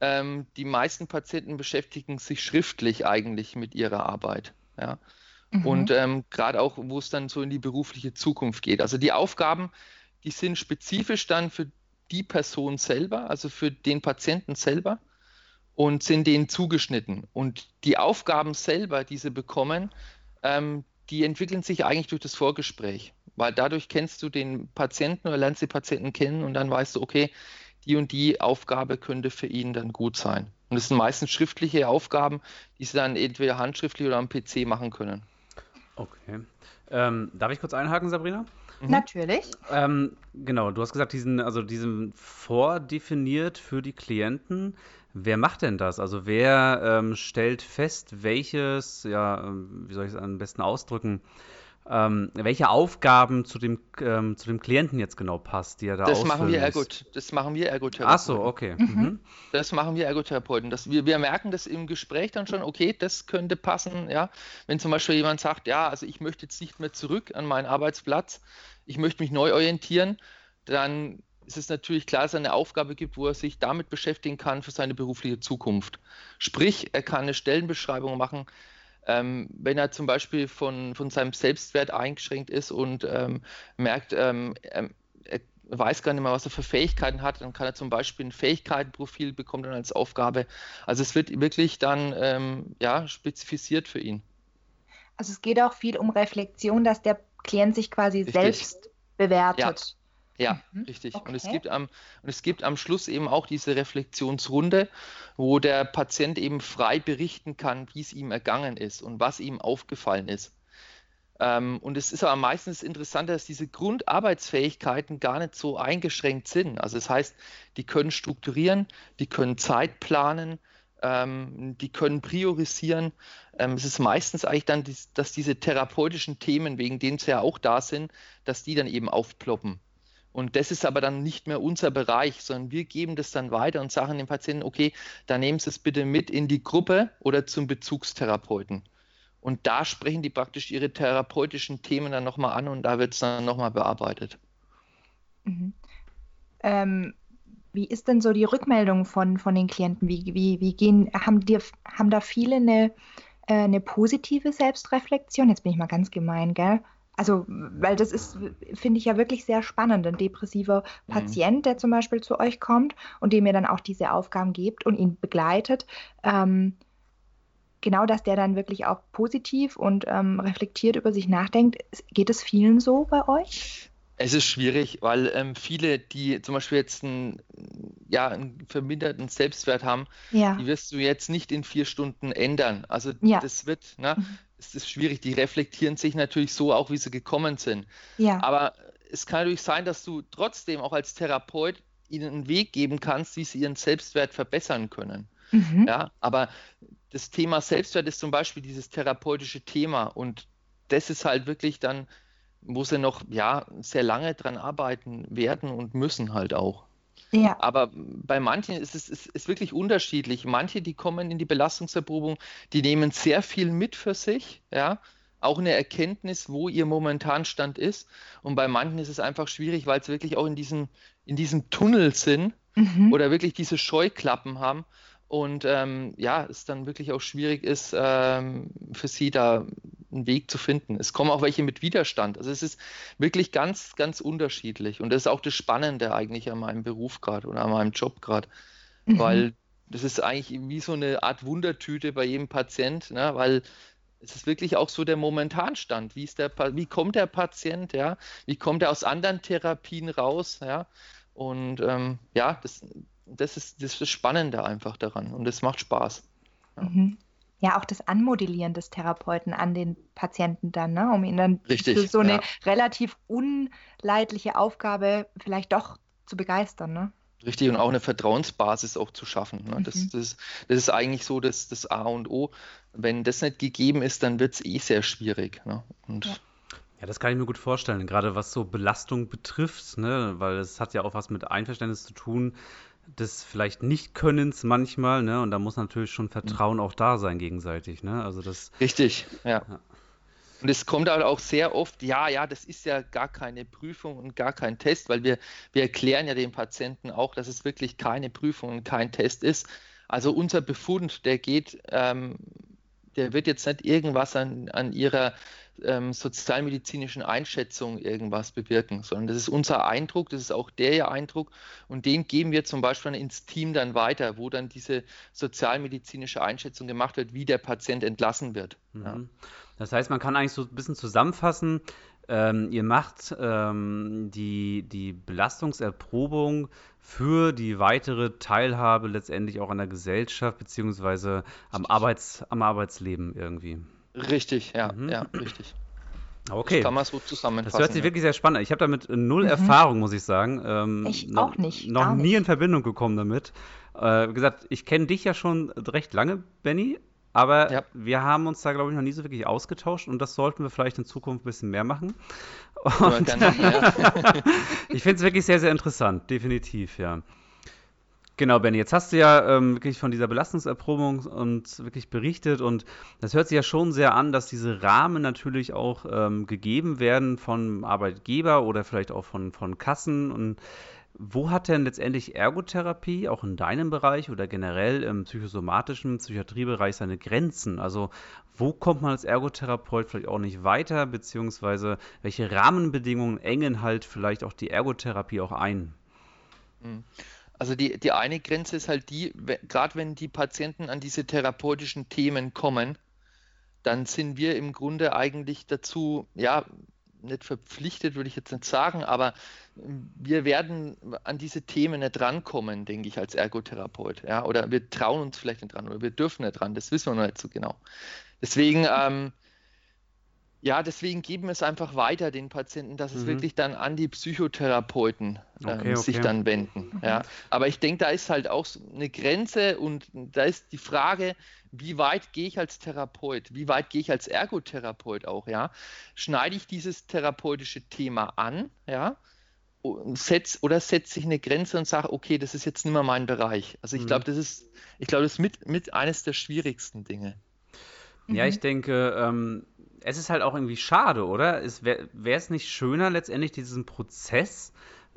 [0.00, 4.54] ähm, die meisten Patienten beschäftigen sich schriftlich eigentlich mit ihrer Arbeit.
[4.78, 4.98] Ja.
[5.50, 5.66] Mhm.
[5.66, 8.80] Und ähm, gerade auch, wo es dann so in die berufliche Zukunft geht.
[8.80, 9.70] Also die Aufgaben,
[10.24, 11.70] die sind spezifisch dann für
[12.10, 14.98] die Person selber, also für den Patienten selber
[15.74, 17.26] und sind denen zugeschnitten.
[17.32, 19.90] Und die Aufgaben selber, die sie bekommen,
[20.42, 25.36] ähm, die entwickeln sich eigentlich durch das Vorgespräch, weil dadurch kennst du den Patienten oder
[25.36, 27.30] lernst die Patienten kennen und dann weißt du, okay,
[27.86, 30.52] die und die Aufgabe könnte für ihn dann gut sein.
[30.68, 32.40] Und das sind meistens schriftliche Aufgaben,
[32.78, 35.22] die sie dann entweder handschriftlich oder am PC machen können.
[36.00, 36.40] Okay.
[36.90, 38.46] Ähm, darf ich kurz einhaken, Sabrina?
[38.80, 38.90] Mhm.
[38.90, 39.50] Natürlich.
[39.70, 44.76] Ähm, genau, du hast gesagt, diesen, also diesen vordefiniert für die Klienten.
[45.12, 46.00] Wer macht denn das?
[46.00, 51.20] Also wer ähm, stellt fest, welches, ja, ähm, wie soll ich es am besten ausdrücken,
[51.90, 56.04] ähm, welche Aufgaben zu dem, ähm, zu dem Klienten jetzt genau passt, die er da
[56.04, 58.14] das machen wir Ergot, Das machen wir Ergotherapeuten.
[58.14, 58.76] Ach so, okay.
[58.78, 58.86] Mhm.
[58.86, 59.20] mhm.
[59.50, 60.70] Das machen wir Ergotherapeuten.
[60.70, 64.08] Das, wir, wir merken das im Gespräch dann schon, okay, das könnte passen.
[64.08, 64.30] Ja?
[64.68, 67.66] Wenn zum Beispiel jemand sagt, ja, also ich möchte jetzt nicht mehr zurück an meinen
[67.66, 68.40] Arbeitsplatz,
[68.86, 70.16] ich möchte mich neu orientieren,
[70.66, 74.36] dann ist es natürlich klar, dass es eine Aufgabe gibt, wo er sich damit beschäftigen
[74.36, 75.98] kann für seine berufliche Zukunft.
[76.38, 78.46] Sprich, er kann eine Stellenbeschreibung machen,
[79.10, 83.42] ähm, wenn er zum Beispiel von, von seinem Selbstwert eingeschränkt ist und ähm,
[83.76, 84.90] merkt, ähm, er,
[85.24, 88.26] er weiß gar nicht mehr, was er für Fähigkeiten hat, dann kann er zum Beispiel
[88.26, 90.46] ein Fähigkeitenprofil bekommen dann als Aufgabe.
[90.86, 94.22] Also es wird wirklich dann ähm, ja, spezifiziert für ihn.
[95.16, 98.32] Also es geht auch viel um Reflexion, dass der Klient sich quasi Richtig.
[98.32, 99.60] selbst bewertet.
[99.60, 99.99] Ja,
[100.72, 100.84] mhm.
[100.84, 101.14] richtig.
[101.14, 101.28] Okay.
[101.28, 101.84] Und, es gibt am,
[102.22, 104.88] und es gibt am Schluss eben auch diese Reflexionsrunde,
[105.36, 109.60] wo der Patient eben frei berichten kann, wie es ihm ergangen ist und was ihm
[109.60, 110.52] aufgefallen ist.
[111.40, 116.78] Ähm, und es ist aber meistens interessant, dass diese Grundarbeitsfähigkeiten gar nicht so eingeschränkt sind.
[116.78, 117.34] Also das heißt,
[117.76, 118.86] die können strukturieren,
[119.18, 120.58] die können Zeit planen,
[121.02, 123.12] ähm, die können priorisieren.
[123.58, 127.58] Ähm, es ist meistens eigentlich dann, dass diese therapeutischen Themen, wegen denen sie ja auch
[127.58, 128.12] da sind,
[128.44, 129.80] dass die dann eben aufploppen.
[130.32, 133.80] Und das ist aber dann nicht mehr unser Bereich, sondern wir geben das dann weiter
[133.80, 134.92] und sagen dem Patienten, okay,
[135.26, 138.82] dann nehmen Sie es bitte mit in die Gruppe oder zum Bezugstherapeuten.
[139.40, 143.20] Und da sprechen die praktisch ihre therapeutischen Themen dann nochmal an und da wird es
[143.20, 144.38] dann nochmal bearbeitet.
[145.44, 145.72] Mhm.
[146.62, 147.14] Ähm,
[147.72, 150.08] wie ist denn so die Rückmeldung von, von den Klienten?
[150.08, 152.92] Wie, wie, wie gehen, haben, die, haben da viele eine,
[153.46, 155.48] äh, eine positive Selbstreflexion?
[155.48, 156.80] Jetzt bin ich mal ganz gemein, gell?
[157.20, 158.38] Also, weil das ist,
[158.72, 160.06] finde ich ja wirklich sehr spannend.
[160.06, 161.12] Ein depressiver mhm.
[161.12, 164.86] Patient, der zum Beispiel zu euch kommt und dem ihr dann auch diese Aufgaben gebt
[164.86, 165.86] und ihn begleitet,
[166.22, 166.78] ähm,
[167.82, 171.84] genau, dass der dann wirklich auch positiv und ähm, reflektiert über sich nachdenkt.
[172.08, 173.90] Geht es vielen so bei euch?
[174.16, 177.42] Es ist schwierig, weil ähm, viele, die zum Beispiel jetzt einen,
[178.08, 180.56] ja, einen verminderten Selbstwert haben, ja.
[180.56, 182.86] die wirst du jetzt nicht in vier Stunden ändern.
[182.88, 183.40] Also ja.
[183.40, 184.38] das wird, ne, mhm.
[184.60, 185.20] Es ist schwierig.
[185.20, 187.86] Die reflektieren sich natürlich so auch, wie sie gekommen sind.
[188.18, 188.42] Ja.
[188.42, 188.74] Aber
[189.10, 193.36] es kann natürlich sein, dass du trotzdem auch als Therapeut ihnen einen Weg geben kannst,
[193.36, 195.28] wie sie ihren Selbstwert verbessern können.
[195.50, 195.86] Mhm.
[195.88, 196.48] Ja, aber
[197.10, 200.46] das Thema Selbstwert ist zum Beispiel dieses therapeutische Thema und
[200.88, 202.06] das ist halt wirklich dann
[202.62, 206.84] wo sie noch ja sehr lange dran arbeiten werden und müssen halt auch.
[207.32, 207.56] Ja.
[207.60, 210.44] Aber bei manchen ist es ist, ist wirklich unterschiedlich.
[210.44, 212.38] Manche, die kommen in die Belastungserprobung,
[212.72, 215.00] die nehmen sehr viel mit für sich, ja,
[215.40, 218.08] auch eine Erkenntnis, wo ihr momentan Stand ist.
[218.42, 220.88] Und bei manchen ist es einfach schwierig, weil sie wirklich auch in diesem,
[221.24, 223.12] in diesem Tunnel sind mhm.
[223.12, 224.84] oder wirklich diese Scheuklappen haben
[225.30, 229.64] und ähm, ja, es dann wirklich auch schwierig ist, ähm, für sie da
[230.10, 230.96] einen Weg zu finden.
[230.98, 232.36] Es kommen auch welche mit Widerstand.
[232.36, 232.80] Also es ist
[233.16, 235.00] wirklich ganz, ganz unterschiedlich.
[235.00, 238.20] Und das ist auch das Spannende eigentlich an meinem Beruf gerade oder an meinem Job
[238.20, 238.48] gerade.
[239.06, 239.18] Mhm.
[239.20, 239.52] Weil
[239.86, 243.32] das ist eigentlich wie so eine Art Wundertüte bei jedem Patient, ne?
[243.36, 243.62] weil
[244.18, 246.16] es ist wirklich auch so der Momentanstand.
[246.16, 248.16] Wie, ist der, wie kommt der Patient, ja?
[248.46, 250.88] Wie kommt er aus anderen Therapien raus, ja?
[251.34, 252.84] Und ähm, ja, das,
[253.36, 256.22] das, ist, das ist das Spannende einfach daran und es macht Spaß.
[256.76, 256.82] Ja.
[256.82, 257.18] Mhm.
[257.60, 257.78] ja.
[257.78, 261.10] auch das Anmodellieren des Therapeuten an den Patienten dann, ne?
[261.12, 262.40] um ihn dann Richtig, für so eine ja.
[262.64, 266.92] relativ unleidliche Aufgabe vielleicht doch zu begeistern.
[266.92, 267.12] Ne?
[267.44, 269.64] Richtig, und auch eine Vertrauensbasis auch zu schaffen.
[269.64, 269.82] Ne?
[269.82, 270.10] Das, mhm.
[270.12, 270.36] das,
[270.68, 272.50] das ist eigentlich so das, das A und O.
[272.92, 275.64] Wenn das nicht gegeben ist, dann wird es eh sehr schwierig.
[275.64, 275.82] Ne?
[276.06, 276.36] Und ja.
[277.00, 277.06] ja.
[277.06, 280.34] das kann ich mir gut vorstellen, gerade was so Belastung betrifft, ne?
[280.36, 282.54] weil es hat ja auch was mit Einverständnis zu tun,
[283.18, 285.40] des vielleicht Nicht-Könnens manchmal, ne?
[285.40, 286.82] Und da muss natürlich schon Vertrauen mhm.
[286.82, 288.22] auch da sein gegenseitig, ne?
[288.22, 288.70] Also das.
[288.80, 289.62] Richtig, ja.
[289.68, 289.80] ja.
[290.62, 294.18] Und es kommt halt auch sehr oft, ja, ja, das ist ja gar keine Prüfung
[294.18, 295.38] und gar kein Test, weil wir,
[295.72, 299.66] wir erklären ja dem Patienten auch, dass es wirklich keine Prüfung und kein Test ist.
[300.06, 302.36] Also unser Befund, der geht, ähm,
[303.20, 305.34] der wird jetzt nicht irgendwas an, an ihrer
[305.82, 311.50] ähm, sozialmedizinischen Einschätzung irgendwas bewirken, sondern das ist unser Eindruck, das ist auch der Eindruck
[311.88, 316.86] und den geben wir zum Beispiel ins Team dann weiter, wo dann diese sozialmedizinische Einschätzung
[316.86, 318.76] gemacht wird, wie der Patient entlassen wird.
[318.92, 319.04] Mhm.
[319.04, 319.20] Ja.
[319.78, 321.80] Das heißt, man kann eigentlich so ein bisschen zusammenfassen,
[322.30, 326.68] ähm, ihr macht ähm, die, die Belastungserprobung
[327.00, 333.78] für die weitere Teilhabe letztendlich auch an der Gesellschaft beziehungsweise am, Arbeits, am Arbeitsleben irgendwie.
[334.14, 335.08] Richtig, ja, mhm.
[335.08, 335.74] ja, richtig.
[336.50, 336.76] Okay.
[336.76, 337.72] Das kann man so zusammenfassen.
[337.72, 338.04] Das hört sich ja.
[338.04, 338.62] wirklich sehr spannend an.
[338.62, 339.50] Ich habe damit null mhm.
[339.50, 340.62] Erfahrung, muss ich sagen.
[340.64, 341.88] Ähm, ich noch, auch nicht.
[341.88, 342.34] Noch nie nicht.
[342.34, 343.52] in Verbindung gekommen damit.
[343.94, 346.98] Äh, wie gesagt, ich kenne dich ja schon recht lange, Benny.
[347.32, 347.84] Aber ja.
[347.94, 350.70] wir haben uns da, glaube ich, noch nie so wirklich ausgetauscht und das sollten wir
[350.70, 352.14] vielleicht in Zukunft ein bisschen mehr machen.
[353.00, 353.28] Und,
[354.88, 357.22] ich finde es wirklich sehr, sehr interessant, definitiv, ja.
[358.40, 362.86] Genau, Benny, jetzt hast du ja ähm, wirklich von dieser Belastungserprobung und wirklich berichtet und
[363.20, 367.36] das hört sich ja schon sehr an, dass diese Rahmen natürlich auch ähm, gegeben werden
[367.36, 370.56] von Arbeitgeber oder vielleicht auch von, von Kassen und
[371.14, 377.18] wo hat denn letztendlich Ergotherapie auch in deinem Bereich oder generell im psychosomatischen Psychiatriebereich seine
[377.18, 377.78] Grenzen?
[377.78, 378.10] Also
[378.56, 384.44] wo kommt man als Ergotherapeut vielleicht auch nicht weiter, beziehungsweise welche Rahmenbedingungen engen halt vielleicht
[384.44, 385.94] auch die Ergotherapie auch ein?
[386.82, 387.04] Hm.
[387.58, 389.34] Also die, die eine Grenze ist halt die,
[389.68, 392.96] gerade wenn die Patienten an diese therapeutischen Themen kommen,
[393.82, 396.64] dann sind wir im Grunde eigentlich dazu, ja,
[397.22, 399.34] nicht verpflichtet, würde ich jetzt nicht sagen, aber
[399.74, 404.22] wir werden an diese Themen nicht rankommen, denke ich, als Ergotherapeut.
[404.26, 404.44] Ja?
[404.44, 407.16] Oder wir trauen uns vielleicht nicht dran oder wir dürfen nicht dran, das wissen wir
[407.16, 407.76] noch nicht so genau.
[408.42, 409.32] Deswegen, ähm,
[410.62, 413.28] ja, deswegen geben wir es einfach weiter den Patienten, dass es mhm.
[413.28, 415.96] wirklich dann an die Psychotherapeuten ähm, okay, okay.
[415.96, 416.90] sich dann wenden.
[416.92, 417.00] Mhm.
[417.02, 417.22] Ja.
[417.48, 421.34] Aber ich denke, da ist halt auch eine Grenze und da ist die Frage,
[421.72, 425.70] wie weit gehe ich als Therapeut, wie weit gehe ich als Ergotherapeut auch, ja?
[426.14, 429.16] Schneide ich dieses therapeutische Thema an, ja?
[430.12, 433.24] Setz, oder setze ich eine Grenze und sage, okay, das ist jetzt nicht mehr mein
[433.24, 433.78] Bereich.
[433.80, 434.08] Also ich mhm.
[434.08, 434.68] glaube, das ist,
[434.98, 437.36] ich glaube, das ist mit, mit eines der schwierigsten Dinge.
[438.28, 439.66] Ja, ich denke, ähm,
[440.02, 441.62] es ist halt auch irgendwie schade, oder?
[441.82, 444.72] Wäre es nicht schöner, letztendlich diesen Prozess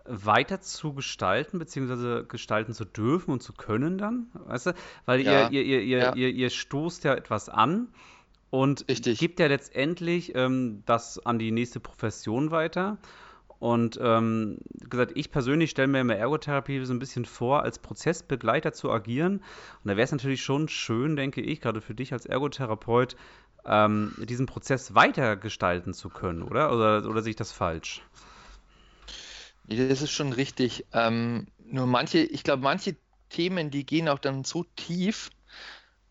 [0.06, 4.74] weiter zu gestalten, beziehungsweise gestalten zu dürfen und zu können dann, weißt du?
[5.06, 6.16] Weil ja, ihr, ihr, ihr, ja.
[6.16, 7.88] ihr, ihr, stoßt ja etwas an
[8.50, 9.18] und Richtig.
[9.18, 12.98] gibt ja letztendlich ähm, das an die nächste Profession weiter.
[13.64, 14.58] Und ähm,
[14.90, 19.36] gesagt, ich persönlich stelle mir immer Ergotherapie so ein bisschen vor, als Prozessbegleiter zu agieren.
[19.36, 23.16] Und da wäre es natürlich schon schön, denke ich, gerade für dich als Ergotherapeut,
[23.66, 26.76] ähm, diesen Prozess weiter gestalten zu können, oder?
[26.76, 28.02] Oder, oder sehe ich das falsch?
[29.70, 30.86] Das ist schon richtig.
[30.92, 32.98] Ähm, nur manche, ich glaube, manche
[33.30, 35.30] Themen, die gehen auch dann so tief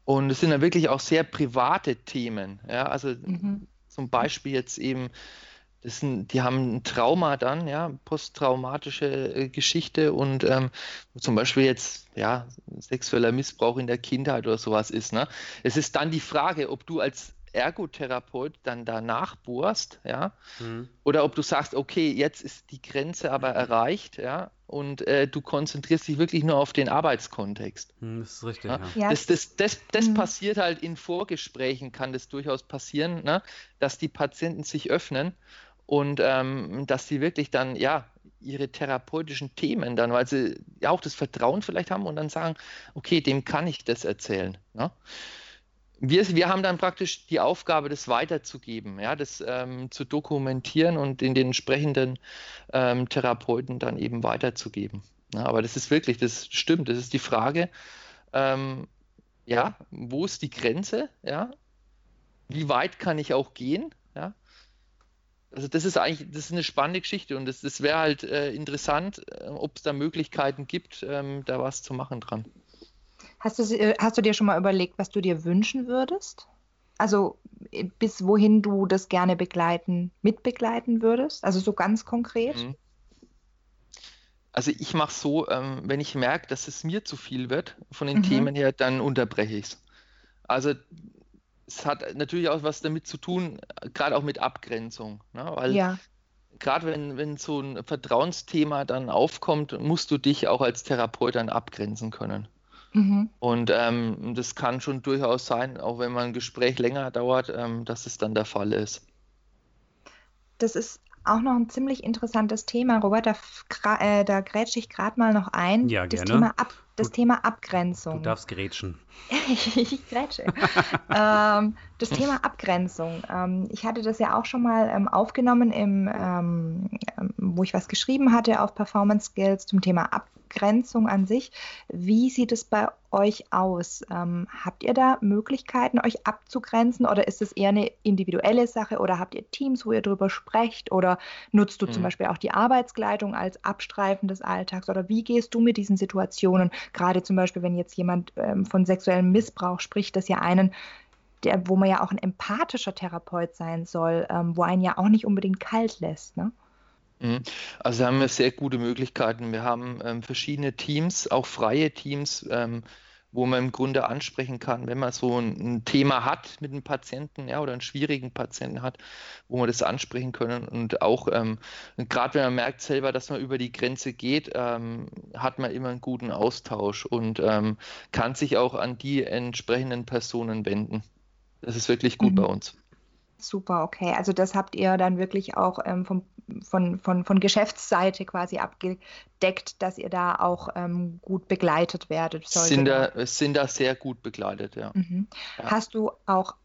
[0.07, 2.61] und es sind dann wirklich auch sehr private Themen.
[2.67, 3.67] Ja, also mhm.
[3.89, 5.11] zum Beispiel jetzt eben,
[5.83, 10.71] das sind, die haben ein Trauma dann, ja, posttraumatische äh, Geschichte und ähm,
[11.19, 12.47] zum Beispiel jetzt, ja,
[12.79, 15.13] sexueller Missbrauch in der Kindheit oder sowas ist.
[15.13, 15.27] Ne?
[15.63, 20.89] Es ist dann die Frage, ob du als Ergotherapeut dann danach bohrst, ja, mhm.
[21.05, 25.43] oder ob du sagst, okay, jetzt ist die Grenze aber erreicht, ja, und äh, du
[25.43, 27.93] konzentrierst dich wirklich nur auf den Arbeitskontext.
[28.01, 28.71] Mhm, das ist richtig.
[28.71, 28.81] Ja?
[28.95, 29.11] Ja.
[29.11, 30.15] Das, das, das, das mhm.
[30.15, 33.43] passiert halt in Vorgesprächen, kann das durchaus passieren, ne?
[33.81, 35.35] dass die Patienten sich öffnen
[35.87, 38.07] und ähm, dass sie wirklich dann, ja,
[38.41, 42.57] ihre therapeutischen Themen dann, weil sie ja auch das Vertrauen vielleicht haben und dann sagen,
[42.95, 44.59] okay, dem kann ich das erzählen.
[44.75, 44.91] Ne?
[46.03, 51.23] wir, wir haben dann praktisch die Aufgabe, das weiterzugeben, ja, das ähm, zu dokumentieren und
[51.23, 52.19] in den entsprechenden
[52.73, 55.05] ähm, Therapeuten dann eben weiterzugeben.
[55.33, 57.71] Ja, aber das ist wirklich, das stimmt, das ist die Frage,
[58.33, 58.89] ähm,
[59.47, 61.53] ja, wo ist die Grenze, ja,
[62.49, 63.95] wie weit kann ich auch gehen.
[65.55, 68.53] Also das ist eigentlich, das ist eine spannende Geschichte und das, das wäre halt äh,
[68.53, 72.47] interessant, äh, ob es da Möglichkeiten gibt, ähm, da was zu machen dran.
[73.39, 76.49] Hast du, äh, hast du dir schon mal überlegt, was du dir wünschen würdest?
[76.97, 77.39] Also
[77.71, 81.45] äh, bis wohin du das gerne begleiten, mitbegleiten würdest?
[81.45, 82.57] Also so ganz konkret?
[82.57, 82.77] Mhm.
[84.53, 88.07] Also ich mache so, ähm, wenn ich merke, dass es mir zu viel wird von
[88.07, 88.23] den mhm.
[88.23, 89.83] Themen her, dann unterbreche ich es.
[90.45, 90.75] Also
[91.67, 93.59] es hat natürlich auch was damit zu tun,
[93.95, 95.23] gerade auch mit Abgrenzung.
[95.33, 95.51] Ne?
[95.55, 95.99] Weil ja.
[96.59, 101.49] gerade wenn, wenn so ein Vertrauensthema dann aufkommt, musst du dich auch als Therapeut dann
[101.49, 102.49] abgrenzen können.
[102.93, 103.31] Mhm.
[103.39, 107.85] Und ähm, das kann schon durchaus sein, auch wenn man ein Gespräch länger dauert, ähm,
[107.85, 109.07] dass es dann der Fall ist.
[110.59, 113.27] Das ist auch noch ein ziemlich interessantes Thema, Robert.
[113.27, 113.37] Da,
[114.01, 115.89] äh, da grätsche ich gerade mal noch ein.
[115.89, 116.33] Ja, das gerne.
[116.33, 118.19] Thema, Ab, das du, Thema Abgrenzung.
[118.19, 118.99] Du darfst grätschen.
[119.77, 120.45] ich grätsche.
[121.15, 123.23] ähm, das Thema Abgrenzung.
[123.31, 127.75] Ähm, ich hatte das ja auch schon mal ähm, aufgenommen, im, ähm, ähm, wo ich
[127.75, 130.33] was geschrieben hatte auf Performance Skills zum Thema Abgrenzung.
[131.09, 131.51] An sich.
[131.89, 134.03] Wie sieht es bei euch aus?
[134.11, 139.19] Ähm, habt ihr da Möglichkeiten, euch abzugrenzen oder ist es eher eine individuelle Sache oder
[139.19, 141.19] habt ihr Teams, wo ihr darüber sprecht oder
[141.53, 141.93] nutzt du mhm.
[141.93, 145.97] zum Beispiel auch die Arbeitskleidung als Abstreifen des Alltags oder wie gehst du mit diesen
[145.97, 146.71] Situationen?
[146.93, 150.73] Gerade zum Beispiel, wenn jetzt jemand ähm, von sexuellem Missbrauch spricht, das ja einen
[151.45, 155.09] der, wo man ja auch ein empathischer Therapeut sein soll, ähm, wo einen ja auch
[155.09, 156.37] nicht unbedingt kalt lässt.
[156.37, 156.53] Ne?
[157.21, 157.43] Mhm.
[157.81, 159.53] Also haben wir sehr gute Möglichkeiten.
[159.53, 162.83] Wir haben ähm, verschiedene Teams, auch freie Teams, ähm,
[163.33, 166.83] wo man im Grunde ansprechen kann, wenn man so ein, ein, Thema hat mit einem
[166.83, 168.99] Patienten ja, oder einen schwierigen Patienten hat,
[169.49, 170.69] wo man das ansprechen können.
[170.69, 171.59] Und auch ähm,
[171.97, 175.89] gerade wenn man merkt selber, dass man über die Grenze geht, ähm, hat man immer
[175.89, 177.79] einen guten Austausch und ähm,
[178.13, 181.03] kann sich auch an die entsprechenden Personen wenden.
[181.63, 182.37] Das ist wirklich gut mhm.
[182.37, 182.82] bei uns.
[183.45, 184.15] Super, okay.
[184.17, 186.23] Also das habt ihr dann wirklich auch ähm, vom,
[186.63, 192.49] von, von, von Geschäftsseite quasi abgedeckt, dass ihr da auch ähm, gut begleitet werdet.
[192.49, 194.93] Sind da, sind da sehr gut begleitet, ja.
[194.95, 195.29] Mhm.
[195.59, 195.71] ja.
[195.71, 196.57] Hast du auch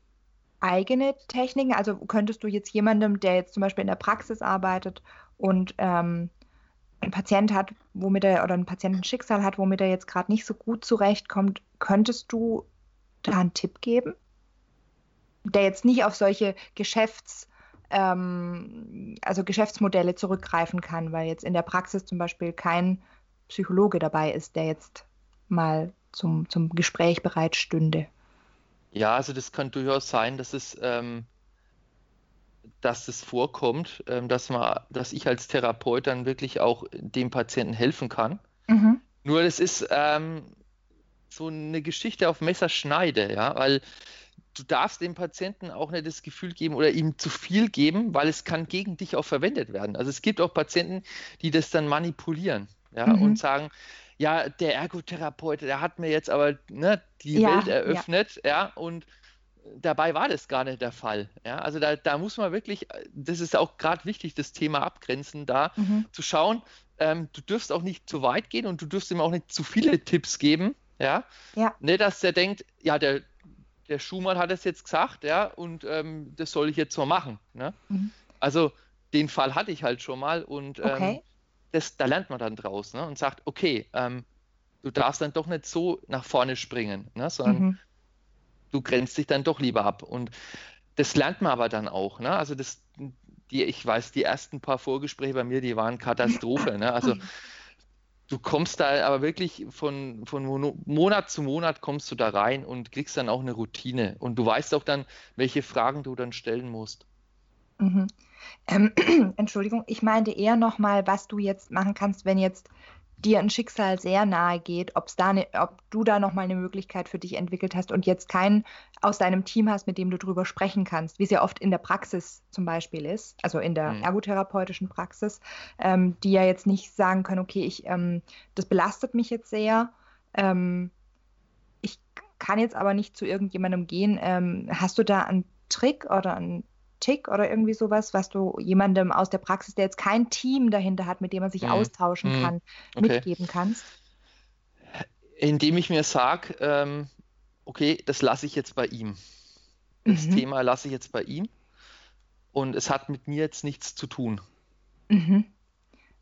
[0.60, 1.74] eigene Techniken?
[1.74, 5.02] Also könntest du jetzt jemandem, der jetzt zum Beispiel in der Praxis arbeitet
[5.38, 6.30] und ähm,
[7.00, 10.54] ein Patient hat, womit er oder ein Patientenschicksal hat, womit er jetzt gerade nicht so
[10.54, 12.66] gut zurechtkommt, könntest du
[13.24, 14.16] da einen Tipp geben?
[15.52, 17.48] Der jetzt nicht auf solche Geschäfts,
[17.90, 23.02] ähm, also Geschäftsmodelle zurückgreifen kann, weil jetzt in der Praxis zum Beispiel kein
[23.48, 25.06] Psychologe dabei ist, der jetzt
[25.48, 28.08] mal zum, zum Gespräch bereit stünde.
[28.92, 31.26] Ja, also das kann durchaus sein, dass es, ähm,
[32.82, 37.74] dass es vorkommt, ähm, dass, man, dass ich als Therapeut dann wirklich auch dem Patienten
[37.74, 38.40] helfen kann.
[38.68, 39.02] Mhm.
[39.24, 40.44] Nur das ist ähm,
[41.30, 43.82] so eine Geschichte auf Messerschneide, ja, weil
[44.58, 48.28] du darfst dem Patienten auch nicht das Gefühl geben oder ihm zu viel geben, weil
[48.28, 49.96] es kann gegen dich auch verwendet werden.
[49.96, 51.04] Also es gibt auch Patienten,
[51.42, 53.22] die das dann manipulieren ja, mhm.
[53.22, 53.70] und sagen,
[54.18, 58.50] ja, der Ergotherapeut, der hat mir jetzt aber ne, die ja, Welt eröffnet, ja.
[58.50, 59.06] ja, und
[59.76, 61.30] dabei war das gar nicht der Fall.
[61.46, 65.46] Ja, also da, da muss man wirklich, das ist auch gerade wichtig, das Thema abgrenzen,
[65.46, 66.06] da mhm.
[66.12, 66.64] zu schauen,
[67.00, 69.64] ähm, du dürfst auch nicht zu weit gehen und du dürfst ihm auch nicht zu
[69.64, 71.24] viele Tipps geben, ja,
[71.56, 71.76] ja.
[71.80, 73.22] Ne, dass der denkt, ja, der,
[73.90, 77.40] der Schumann hat es jetzt gesagt, ja, und ähm, das soll ich jetzt so machen.
[77.54, 77.74] Ne?
[77.90, 78.12] Mhm.
[78.40, 78.72] Also
[79.14, 81.24] den Fall hatte ich halt schon mal und ähm, okay.
[81.72, 83.06] das, da lernt man dann draus ne?
[83.06, 84.26] und sagt, okay, ähm,
[84.84, 87.30] du darfst dann doch nicht so nach vorne springen, ne?
[87.30, 87.80] sondern mhm.
[88.72, 90.04] du grenzt dich dann doch lieber ab.
[90.04, 90.32] Und
[90.96, 92.20] das lernt man aber dann auch.
[92.20, 92.32] Ne?
[92.32, 92.82] Also das,
[93.52, 96.78] die, ich weiß, die ersten paar Vorgespräche bei mir, die waren Katastrophe.
[96.78, 96.92] Ne?
[96.92, 97.16] Also
[98.28, 100.46] du kommst da aber wirklich von, von
[100.86, 104.16] Monat zu Monat kommst du da rein und kriegst dann auch eine Routine.
[104.20, 107.06] Und du weißt auch dann, welche Fragen du dann stellen musst.
[107.80, 108.08] Mhm.
[108.68, 108.94] Ähm,
[109.38, 112.70] Entschuldigung, ich meinte eher nochmal, was du jetzt machen kannst, wenn jetzt
[113.18, 117.10] dir ein Schicksal sehr nahe geht, ob's da ne, ob du da nochmal eine Möglichkeit
[117.10, 118.64] für dich entwickelt hast und jetzt keinen
[119.02, 121.72] aus deinem Team hast, mit dem du drüber sprechen kannst, wie es ja oft in
[121.72, 124.04] der Praxis zum Beispiel ist, also in der mhm.
[124.04, 125.40] ergotherapeutischen Praxis,
[125.80, 128.22] ähm, die ja jetzt nicht sagen können, okay, ich, ähm,
[128.54, 129.90] das belastet mich jetzt sehr,
[130.36, 130.92] ähm,
[131.82, 132.00] ich
[132.38, 134.20] kann jetzt aber nicht zu irgendjemandem gehen.
[134.22, 136.64] Ähm, hast du da einen Trick oder einen
[137.00, 141.06] Tick oder irgendwie sowas, was du jemandem aus der Praxis, der jetzt kein Team dahinter
[141.06, 141.72] hat, mit dem man sich mhm.
[141.72, 142.44] austauschen mhm.
[142.44, 142.62] kann,
[142.96, 143.08] okay.
[143.08, 143.86] mitgeben kannst?
[145.38, 147.08] Indem ich mir sage, ähm,
[147.66, 149.16] okay, das lasse ich jetzt bei ihm.
[150.04, 150.36] Das mhm.
[150.36, 151.48] Thema lasse ich jetzt bei ihm
[152.52, 154.42] und es hat mit mir jetzt nichts zu tun.
[155.10, 155.46] Mhm.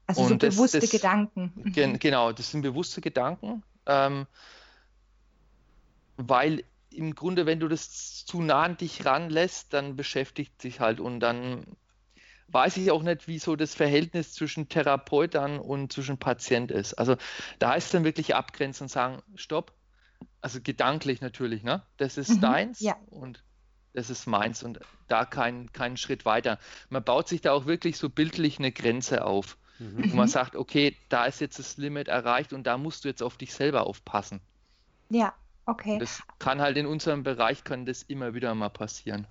[0.07, 1.53] Also und so bewusste das, Gedanken.
[1.65, 1.99] Gen, mhm.
[1.99, 3.63] genau, das sind bewusste Gedanken.
[3.85, 4.27] Ähm,
[6.17, 6.63] weil
[6.97, 11.19] im Grunde, wenn du das zu nah an dich ranlässt, dann beschäftigt sich halt und
[11.19, 11.65] dann
[12.47, 16.93] weiß ich auch nicht, wie so das Verhältnis zwischen Therapeut und zwischen Patient ist.
[16.95, 17.17] Also
[17.59, 19.73] da heißt es dann wirklich abgrenzen und sagen, stopp,
[20.41, 21.85] also gedanklich natürlich, ne?
[21.97, 22.95] Das ist Mhm, deins ja.
[23.09, 23.43] und
[23.93, 26.59] das ist meins und da kein, keinen Schritt weiter.
[26.89, 30.11] Man baut sich da auch wirklich so bildlich eine Grenze auf, Mhm.
[30.11, 33.23] wo man sagt, okay, da ist jetzt das Limit erreicht und da musst du jetzt
[33.23, 34.41] auf dich selber aufpassen.
[35.09, 35.33] Ja,
[35.67, 35.99] okay.
[35.99, 39.27] Das kann halt in unserem Bereich, kann das immer wieder mal passieren.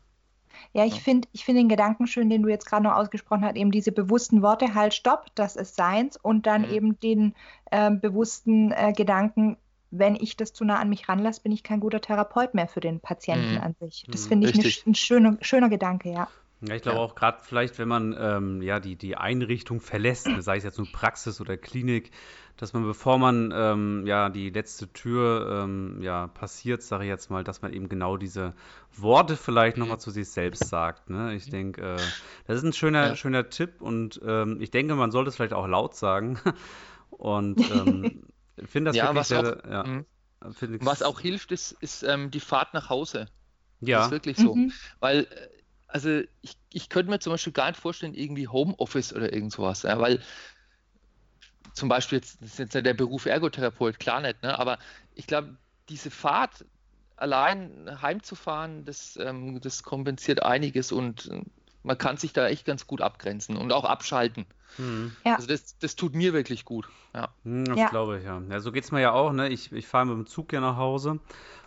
[0.72, 1.02] Ja, ich Ja.
[1.02, 3.92] finde ich find den Gedanken schön, den du jetzt gerade noch ausgesprochen hast, eben diese
[3.92, 6.68] bewussten Worte, halt, stopp, das ist seins und dann Mhm.
[6.68, 7.34] eben den
[7.72, 9.56] ähm, bewussten äh, Gedanken,
[9.90, 12.80] wenn ich das zu nah an mich ranlasse, bin ich kein guter Therapeut mehr für
[12.80, 13.58] den Patienten Mhm.
[13.58, 14.06] an sich.
[14.10, 14.28] Das Mhm.
[14.28, 16.32] finde ich eine ein schöner, schöner Gedanke, ja.
[16.60, 17.00] Ja, ich glaube Ja.
[17.00, 20.90] auch gerade vielleicht, wenn man ähm, ja die, die Einrichtung verlässt, sei es jetzt nur
[20.90, 22.10] Praxis oder Klinik,
[22.56, 27.30] dass man, bevor man ähm, ja die letzte Tür ähm, ja passiert, sage ich jetzt
[27.30, 28.54] mal, dass man eben genau diese
[28.96, 31.10] Worte vielleicht nochmal zu sich selbst sagt.
[31.10, 31.34] Ne?
[31.34, 32.12] Ich denke, äh,
[32.46, 33.16] das ist ein schöner, Ja.
[33.16, 36.38] schöner Tipp und ähm, ich denke, man sollte es vielleicht auch laut sagen.
[37.10, 38.24] Und ähm,
[38.64, 40.04] finde das Ja, wirklich was sehr, auch- ja, Mhm.
[40.52, 43.28] finde ich- Was auch hilft, ist, ist ähm, die Fahrt nach Hause.
[43.80, 44.54] Das ja, ist wirklich so.
[44.56, 44.72] Mhm.
[45.00, 45.48] Weil, äh,
[45.86, 49.82] also ich, ich könnte mir zum Beispiel gar nicht vorstellen, irgendwie Homeoffice oder irgend sowas.
[49.84, 50.20] Ja, weil
[51.74, 54.58] zum Beispiel jetzt, das ist jetzt der Beruf Ergotherapeut, klar nicht, ne?
[54.58, 54.78] aber
[55.14, 55.56] ich glaube,
[55.88, 56.64] diese Fahrt
[57.16, 61.42] allein heimzufahren, das, ähm, das kompensiert einiges und äh,
[61.82, 64.46] man kann sich da echt ganz gut abgrenzen und auch abschalten.
[64.78, 65.14] Mhm.
[65.24, 65.34] Ja.
[65.36, 66.88] Also das, das tut mir wirklich gut.
[67.14, 67.28] Ja.
[67.44, 67.88] Hm, Das Ja.
[67.88, 68.40] glaube ich, ja.
[68.50, 69.48] Ja, so geht es mir ja auch, ne?
[69.50, 71.20] Ich, ich fahre mit dem Zug ja nach Hause.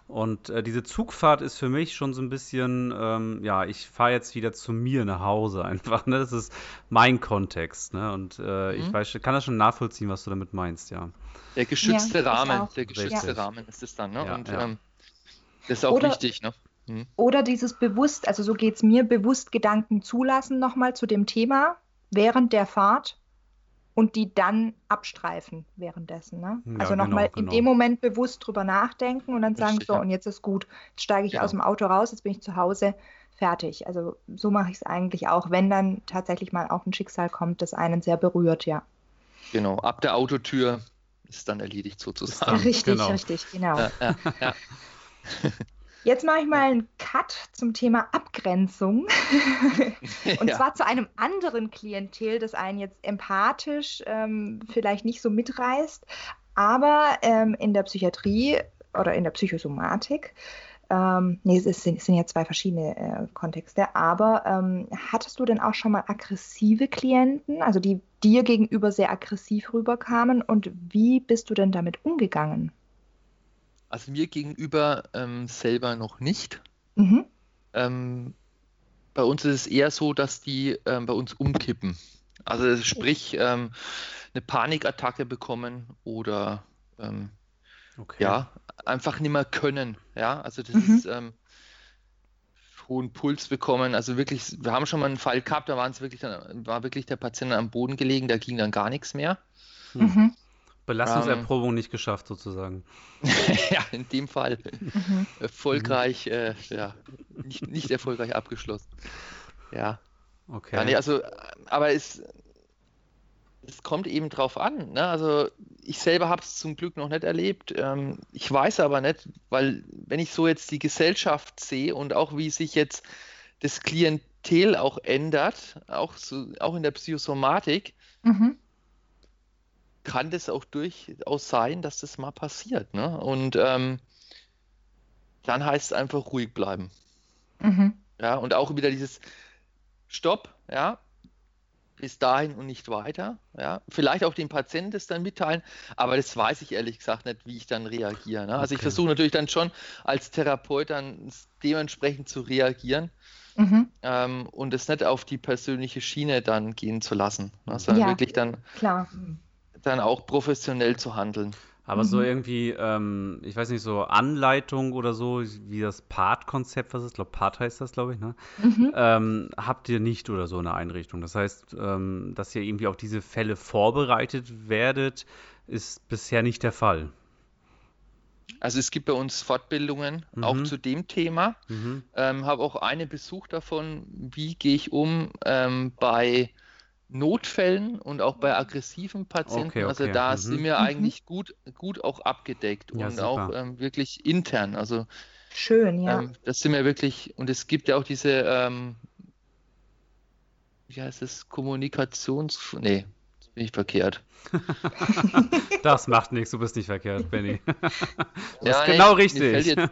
[0.08, 4.12] Und äh, diese Zugfahrt ist für mich schon so ein bisschen, ähm, ja, ich fahre
[4.12, 6.20] jetzt wieder zu mir nach Hause einfach, ne?
[6.20, 6.54] Das ist
[6.90, 8.14] mein Kontext, ne?
[8.14, 8.94] Und äh, ich Mhm.
[8.94, 11.10] weiß, kann das schon nachvollziehen, was du damit meinst, ja.
[11.56, 13.38] Der geschützte ich Rahmen, der geschützte Richtig.
[13.38, 14.12] Rahmen ist es dann.
[14.12, 14.26] Ne?
[14.26, 14.62] Ja, und ja.
[14.62, 14.78] ähm,
[15.68, 16.42] das ist auch Oder- wichtig.
[16.42, 16.54] Ne?
[16.88, 17.06] Mhm.
[17.18, 21.76] Oder dieses bewusst, also so geht es mir, bewusst Gedanken zulassen nochmal zu dem Thema
[22.12, 23.18] während der Fahrt
[23.98, 26.40] und die dann abstreifen währenddessen.
[26.40, 26.62] Ne?
[26.66, 27.52] Ja, also genau, nochmal in genau.
[27.52, 30.02] dem Moment bewusst drüber nachdenken und dann sagen, Richtig, so, ja.
[30.02, 31.44] und jetzt ist gut, jetzt steige ich Genau.
[31.44, 32.94] aus dem Auto raus, jetzt bin ich zu Hause,
[33.38, 33.88] fertig.
[33.88, 37.64] Also so mache ich es eigentlich auch, wenn dann tatsächlich mal auch ein Schicksal kommt,
[37.64, 38.84] das einen sehr berührt, ja.
[39.52, 40.80] Genau, ab der Autotür
[41.28, 42.58] ist dann erledigt sozusagen.
[42.58, 43.08] Richtig, genau.
[43.08, 43.80] richtig, genau.
[43.80, 44.54] Ja, ja, ja.
[46.08, 49.08] Jetzt mache ich mal einen Cut zum Thema Abgrenzung.
[50.40, 50.56] Und Ja.
[50.56, 56.06] zwar zu einem anderen Klientel, das einen jetzt empathisch ähm, vielleicht nicht so mitreißt,
[56.56, 58.58] aber ähm, in der Psychiatrie
[58.98, 60.34] oder in der Psychosomatik,
[60.90, 65.44] ähm, nee, es sind, es sind ja zwei verschiedene äh, Kontexte, aber ähm, hattest du
[65.44, 71.20] denn auch schon mal aggressive Klienten, also die dir gegenüber sehr aggressiv rüberkamen und wie
[71.20, 72.72] bist du denn damit umgegangen?
[73.90, 76.62] Also mir gegenüber ähm, selber noch nicht.
[76.96, 77.26] Mhm.
[77.74, 78.34] Ähm,
[79.14, 81.98] bei uns ist es eher so, dass die ähm, bei uns umkippen.
[82.46, 83.72] Also sprich, ähm,
[84.34, 86.64] eine Panikattacke bekommen oder
[87.00, 87.30] ähm,
[87.98, 88.24] Okay.
[88.24, 88.52] ja,
[88.86, 89.98] einfach nicht mehr können.
[90.16, 90.96] Ja, also das Mhm.
[90.98, 91.34] ist ähm,
[92.88, 93.96] hohen Puls bekommen.
[93.96, 96.84] Also wirklich, wir haben schon mal einen Fall gehabt, da waren es wirklich dann, war
[96.84, 99.40] wirklich der Patient am Boden gelegen, da ging dann gar nichts mehr.
[99.94, 100.02] Hm.
[100.04, 100.36] Mhm.
[100.88, 102.84] Belastungserprobung nicht geschafft, sozusagen.
[103.70, 105.28] ja, in dem Fall Mhm.
[105.40, 106.96] erfolgreich, äh, ja,
[107.44, 108.88] nicht, nicht erfolgreich abgeschlossen.
[109.72, 110.00] Ja.
[110.48, 110.78] Okay.
[110.78, 111.22] Ja, nee, also,
[111.66, 112.22] aber es,
[113.68, 114.94] es kommt eben drauf an.
[114.94, 115.06] Ne?
[115.06, 115.50] Also
[115.82, 117.74] ich selber habe es zum Glück noch nicht erlebt.
[117.76, 122.38] Ähm, ich weiß aber nicht, weil wenn ich so jetzt die Gesellschaft sehe und auch
[122.38, 123.04] wie sich jetzt
[123.60, 128.58] das Klientel auch ändert, auch, so, auch in der Psychosomatik, Mhm.
[130.08, 132.94] Kann das auch durchaus sein, dass das mal passiert.
[132.94, 133.20] Ne?
[133.20, 134.00] Und ähm,
[135.44, 136.90] dann heißt es einfach ruhig bleiben.
[137.60, 137.94] Mhm.
[138.20, 139.20] Ja, und auch wieder dieses
[140.08, 141.00] Stopp, ja,
[141.98, 143.38] bis dahin und nicht weiter.
[143.58, 145.62] Ja, vielleicht auch dem Patienten das dann mitteilen,
[145.98, 148.46] aber das weiß ich ehrlich gesagt nicht, wie ich dann reagiere.
[148.46, 148.56] Ne?
[148.56, 148.84] Also ich Okay.
[148.84, 149.72] versuche natürlich dann schon
[150.04, 151.32] als Therapeut dann
[151.64, 153.12] dementsprechend zu reagieren
[153.56, 153.92] Mhm.
[154.04, 157.80] ähm, und es nicht auf die persönliche Schiene dann gehen zu lassen, ne?
[157.80, 158.08] sondern Ja.
[158.10, 159.10] wirklich dann, Klar.
[159.84, 161.56] Dann auch professionell zu handeln.
[161.86, 162.26] Aber so Mhm.
[162.26, 167.16] irgendwie, ähm, ich weiß nicht, so Anleitung oder so, wie das Part-Konzept, was ist, ich
[167.16, 168.36] glaube, Part heißt das, glaube ich, ne?
[168.58, 168.92] Mhm.
[168.94, 171.22] Ähm, habt ihr nicht oder so eine Einrichtung.
[171.22, 175.26] Das heißt, ähm, dass ihr irgendwie auf diese Fälle vorbereitet werdet,
[175.66, 177.10] ist bisher nicht der Fall.
[178.60, 180.66] Also es gibt bei uns Fortbildungen auch Mhm.
[180.66, 181.56] zu dem Thema.
[181.70, 182.04] Mhm.
[182.16, 186.50] Ähm, habe auch einen Besuch davon, wie gehe ich um ähm, bei
[187.10, 189.70] Notfällen und auch bei aggressiven Patienten.
[189.70, 190.12] Okay, Also okay.
[190.14, 190.38] da Mhm.
[190.38, 193.50] sind wir eigentlich gut, gut auch abgedeckt Ja, und super.
[193.50, 194.76] auch ähm, wirklich intern.
[194.76, 195.06] Also
[195.50, 196.20] Schön, ja.
[196.20, 198.96] ähm, das sind wir wirklich, und es gibt ja auch diese, ähm,
[200.88, 202.60] wie heißt es, Kommunikations...
[202.80, 203.06] Nee,
[203.58, 204.22] bin ich verkehrt.
[205.84, 207.60] Das macht nichts, du bist nicht verkehrt, Benny.
[208.62, 209.66] Das Ja, ist nee, genau Mir fällt richtig.
[209.66, 209.90] jetzt,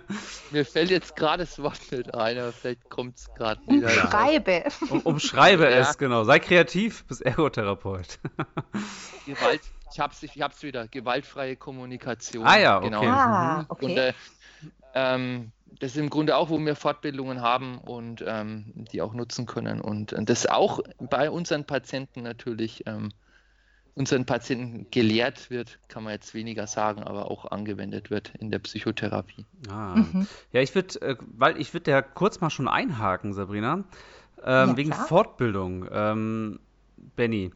[0.51, 3.87] mir fällt jetzt gerade das Wort nicht ein, aber vielleicht kommt es gerade wieder.
[3.87, 4.63] Umschreibe.
[4.89, 5.69] Um, umschreibe Ja.
[5.77, 6.23] es, genau.
[6.25, 8.19] Sei kreativ, bist Ergotherapeut.
[9.25, 12.45] Gewalt, ich hab's, ich hab's wieder, gewaltfreie Kommunikation.
[12.45, 12.99] Ah ja, genau.
[12.99, 13.07] okay.
[13.09, 13.65] Ah, Mhm.
[13.69, 13.85] okay.
[13.85, 14.13] Und äh,
[14.95, 19.45] ähm, das ist im Grunde auch, wo wir Fortbildungen haben und ähm, die auch nutzen
[19.45, 19.81] können.
[19.81, 23.09] Und, und das auch bei unseren Patienten natürlich, ähm,
[23.95, 28.59] unseren Patienten gelehrt wird, kann man jetzt weniger sagen, aber auch angewendet wird in der
[28.59, 29.45] Psychotherapie.
[29.69, 29.95] Ah.
[29.95, 30.27] Mhm.
[30.51, 33.85] Ja, ich würde, äh, weil ich würde ja kurz mal schon einhaken, Sabrina,
[34.43, 35.07] ähm, Ja, wegen klar.
[35.07, 35.87] Fortbildung.
[35.91, 36.59] Ähm,
[37.15, 37.51] Benny,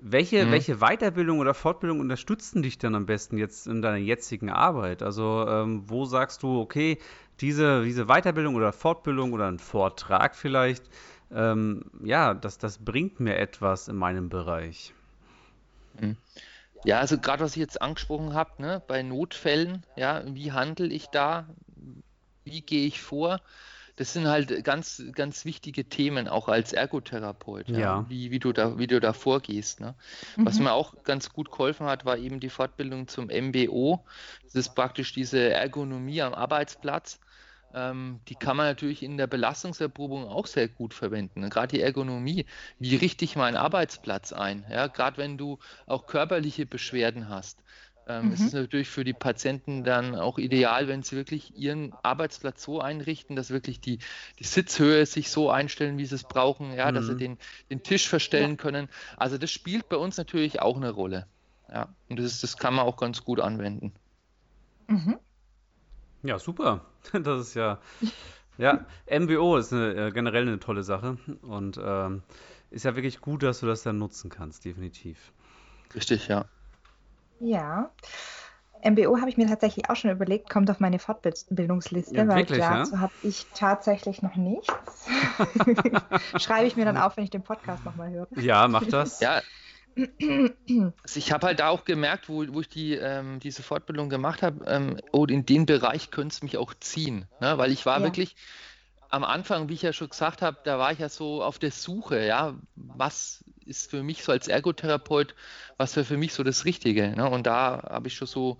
[0.00, 0.50] welche, Mhm.
[0.50, 5.02] welche Weiterbildung oder Fortbildung unterstützen dich denn am besten jetzt in deiner jetzigen Arbeit?
[5.02, 6.98] Also, ähm, wo sagst du, okay,
[7.40, 10.84] diese, diese Weiterbildung oder Fortbildung oder ein Vortrag vielleicht,
[11.32, 14.92] ähm, ja, das, das bringt mir etwas in meinem Bereich.
[16.84, 21.06] Ja, also gerade was ich jetzt angesprochen habe, ne, bei Notfällen, ja, wie handle ich
[21.08, 21.48] da?
[22.44, 23.40] Wie gehe ich vor?
[23.96, 28.06] Das sind halt ganz, ganz wichtige Themen, auch als Ergotherapeut, ja, Ja.
[28.08, 29.80] Wie, wie du da, wie du da vorgehst.
[29.80, 29.96] Ne?
[30.44, 30.64] Was Mhm.
[30.66, 34.06] mir auch ganz gut geholfen hat, war eben die Fortbildung zum MBO.
[34.44, 37.18] Das ist praktisch diese Ergonomie am Arbeitsplatz.
[37.74, 41.40] Ähm, die kann man natürlich in der Belastungserprobung auch sehr gut verwenden.
[41.40, 41.50] ne?
[41.50, 42.46] Gerade die Ergonomie.
[42.78, 44.64] Wie richte ich meinen Arbeitsplatz ein?
[44.70, 47.62] Ja, gerade wenn du auch körperliche Beschwerden hast.
[48.06, 48.46] Ähm, Es Mhm.
[48.46, 53.36] ist natürlich für die Patienten dann auch ideal, wenn sie wirklich ihren Arbeitsplatz so einrichten,
[53.36, 53.98] dass wirklich die,
[54.38, 57.16] die Sitzhöhe sich so einstellen, wie sie es brauchen, ja, dass sie Mhm.
[57.16, 57.38] den,
[57.70, 58.88] den Tisch verstellen können.
[59.18, 61.28] Also das spielt bei uns natürlich auch eine Rolle.
[61.70, 63.94] Ja, und das, ist, das kann man auch ganz gut anwenden.
[64.88, 65.18] Mhm.
[66.22, 66.84] Ja, super.
[67.12, 67.78] Das ist ja,
[68.58, 72.22] ja, MBO ist eine, äh, generell eine tolle Sache und ähm,
[72.70, 75.32] ist ja wirklich gut, dass du das dann nutzen kannst, definitiv.
[75.94, 76.44] Richtig, ja.
[77.40, 77.90] Ja.
[78.84, 82.58] MBO habe ich mir tatsächlich auch schon überlegt, kommt auf meine Fortbildungsliste, Ja, weil wirklich,
[82.58, 82.78] ja?
[82.78, 84.72] dazu habe ich tatsächlich noch nichts.
[86.38, 88.28] Schreibe ich mir dann auf, wenn ich den Podcast nochmal höre.
[88.36, 89.20] Ja, mach das.
[89.20, 89.40] Ja,
[89.98, 94.42] also ich habe halt da auch gemerkt, wo, wo ich die, ähm, diese Fortbildung gemacht
[94.42, 97.26] habe, ähm, oh, in den Bereich könnte es mich auch ziehen.
[97.40, 97.58] Ne?
[97.58, 98.04] Weil ich war Ja.
[98.04, 98.36] wirklich
[99.10, 101.70] am Anfang, wie ich ja schon gesagt habe, da war ich ja so auf der
[101.70, 105.34] Suche, ja, was ist für mich so als Ergotherapeut,
[105.78, 107.10] was wäre für mich so das Richtige.
[107.16, 107.28] Ne?
[107.28, 108.58] Und da habe ich schon so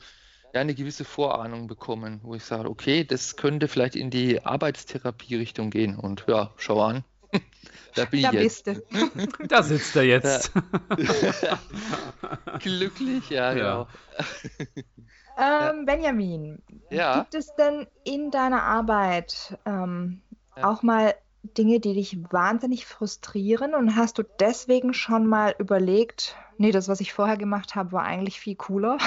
[0.55, 5.71] ja, eine gewisse Vorahnung bekommen, wo ich sage, okay, das könnte vielleicht in die Arbeitstherapie-Richtung
[5.71, 5.97] gehen.
[5.97, 7.05] Und ja, schau an,
[7.95, 8.65] da bin Da ich jetzt.
[8.65, 9.49] bist du.
[9.49, 10.51] Da sitzt er jetzt.
[12.61, 13.55] Glücklich, ja, Ja.
[13.55, 13.89] genau.
[15.37, 17.21] Ähm, Benjamin, Ja.
[17.21, 20.23] gibt es denn in deiner Arbeit ähm,
[20.57, 20.65] Ja.
[20.65, 21.15] auch mal
[21.57, 27.01] Dinge, die dich wahnsinnig frustrieren und hast du deswegen schon mal überlegt, nee, das, was
[27.01, 28.99] ich vorher gemacht habe, war eigentlich viel cooler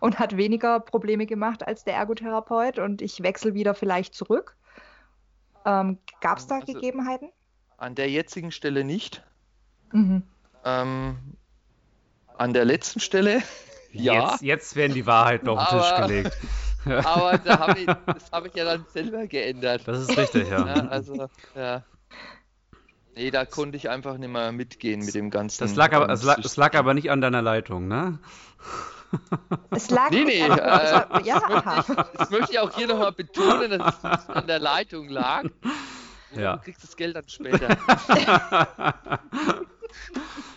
[0.00, 4.56] und hat weniger Probleme gemacht als der Ergotherapeut und ich wechsle wieder vielleicht zurück?
[5.64, 7.30] Ähm, Gab es da Also- Gegebenheiten?
[7.76, 9.22] An der jetzigen Stelle nicht.
[9.92, 10.22] Mhm.
[10.64, 11.16] Ähm,
[12.38, 13.42] an der letzten Stelle,
[13.92, 14.30] ja.
[14.30, 16.38] Jetzt, jetzt werden die Wahrheiten auf den Tisch gelegt.
[17.04, 19.82] Aber da hab ich, das habe ich ja dann selber geändert.
[19.86, 20.66] Das ist richtig, ja.
[20.66, 21.84] Ja, also, ja.
[23.14, 25.62] Nee, da konnte ich einfach nicht mehr mitgehen mit dem ganzen.
[25.62, 28.18] Das lag aber, ähm, es lag, es lag aber nicht an deiner Leitung, ne?
[29.70, 32.06] Es lag Nee, nee, also, äh, ja, aha.
[32.18, 35.44] Das möchte ich auch hier nochmal betonen, dass es nicht an der Leitung lag.
[36.34, 36.56] Ja.
[36.56, 37.68] Du kriegst das Geld dann später.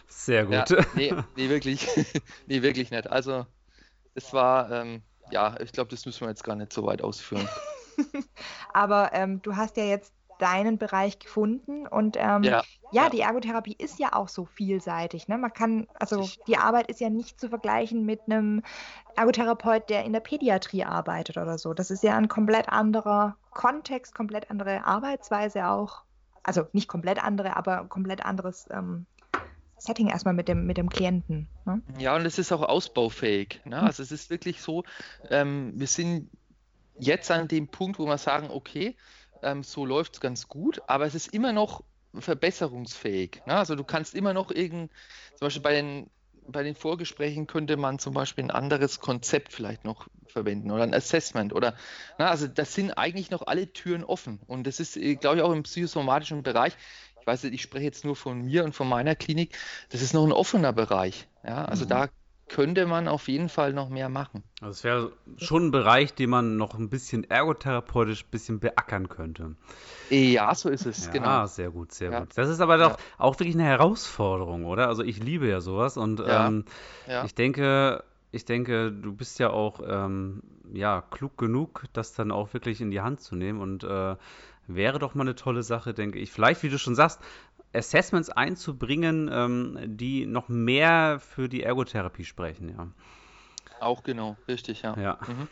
[0.07, 0.77] Sehr Ja, gut.
[0.95, 1.87] nee, nee, wirklich.
[2.47, 3.07] nee, wirklich nicht.
[3.09, 3.45] Also,
[4.15, 7.47] es war, ähm, ja, ich glaube, das müssen wir jetzt gar nicht so weit ausführen.
[8.73, 13.09] Aber ähm, du hast ja jetzt deinen Bereich gefunden und ähm, Ja, ja, ja.
[13.09, 15.27] die Ergotherapie ist ja auch so vielseitig.
[15.27, 15.37] Ne?
[15.37, 18.63] Man kann, also die Arbeit ist ja nicht zu vergleichen mit einem
[19.15, 21.73] Ergotherapeut, der in der Pädiatrie arbeitet oder so.
[21.73, 26.03] Das ist ja ein komplett anderer Kontext, komplett andere Arbeitsweise auch.
[26.43, 29.05] Also nicht komplett andere, aber komplett anderes ähm,
[29.77, 31.47] Setting erstmal mit dem, mit dem Klienten.
[31.65, 31.81] Ne?
[31.97, 33.61] Ja, und es ist auch ausbaufähig.
[33.65, 33.81] Ne?
[33.81, 34.83] Also es ist wirklich so,
[35.29, 36.29] ähm, wir sind
[36.97, 38.95] jetzt an dem Punkt, wo wir sagen, okay,
[39.41, 41.83] ähm, so läuft es ganz gut, aber es ist immer noch
[42.17, 43.41] verbesserungsfähig.
[43.45, 43.55] Ne?
[43.55, 44.91] Also du kannst immer noch irgend,
[45.36, 46.09] zum Beispiel bei den,
[46.47, 50.93] bei den Vorgesprächen könnte man zum Beispiel ein anderes Konzept vielleicht noch verwenden oder ein
[50.93, 51.75] Assessment oder,
[52.17, 55.51] na, also das sind eigentlich noch alle Türen offen und das ist, glaube ich, auch
[55.51, 56.73] im psychosomatischen Bereich.
[57.19, 59.57] ich weiß nicht, ich spreche jetzt nur von mir und von meiner Klinik,
[59.89, 61.27] das ist noch ein offener Bereich.
[61.43, 61.89] Ja, also mhm.
[61.89, 62.09] da
[62.47, 64.43] könnte man auf jeden Fall noch mehr machen.
[64.61, 69.09] Also es wäre schon ein Bereich, den man noch ein bisschen ergotherapeutisch ein bisschen beackern
[69.09, 69.55] könnte.
[70.09, 71.27] Ja, so ist es, ja, genau.
[71.27, 72.19] Ah, sehr gut, sehr ja.
[72.19, 72.29] gut.
[72.35, 73.05] Das ist aber doch ja.
[73.17, 74.87] auch wirklich eine Herausforderung, oder?
[74.87, 76.65] Also ich liebe ja sowas und ähm,
[77.25, 80.43] ich denke, ich denke, du bist ja auch ähm,
[80.73, 84.15] ja, klug genug, das dann auch wirklich in die Hand zu nehmen und äh,
[84.67, 86.31] wäre doch mal eine tolle Sache, denke ich.
[86.31, 87.19] Vielleicht, wie du schon sagst,
[87.76, 92.88] Assessments einzubringen, ähm, die noch mehr für die Ergotherapie sprechen, ja.
[93.80, 94.97] Auch genau, richtig, ja.
[94.97, 95.19] Ja.
[95.28, 95.47] Mhm.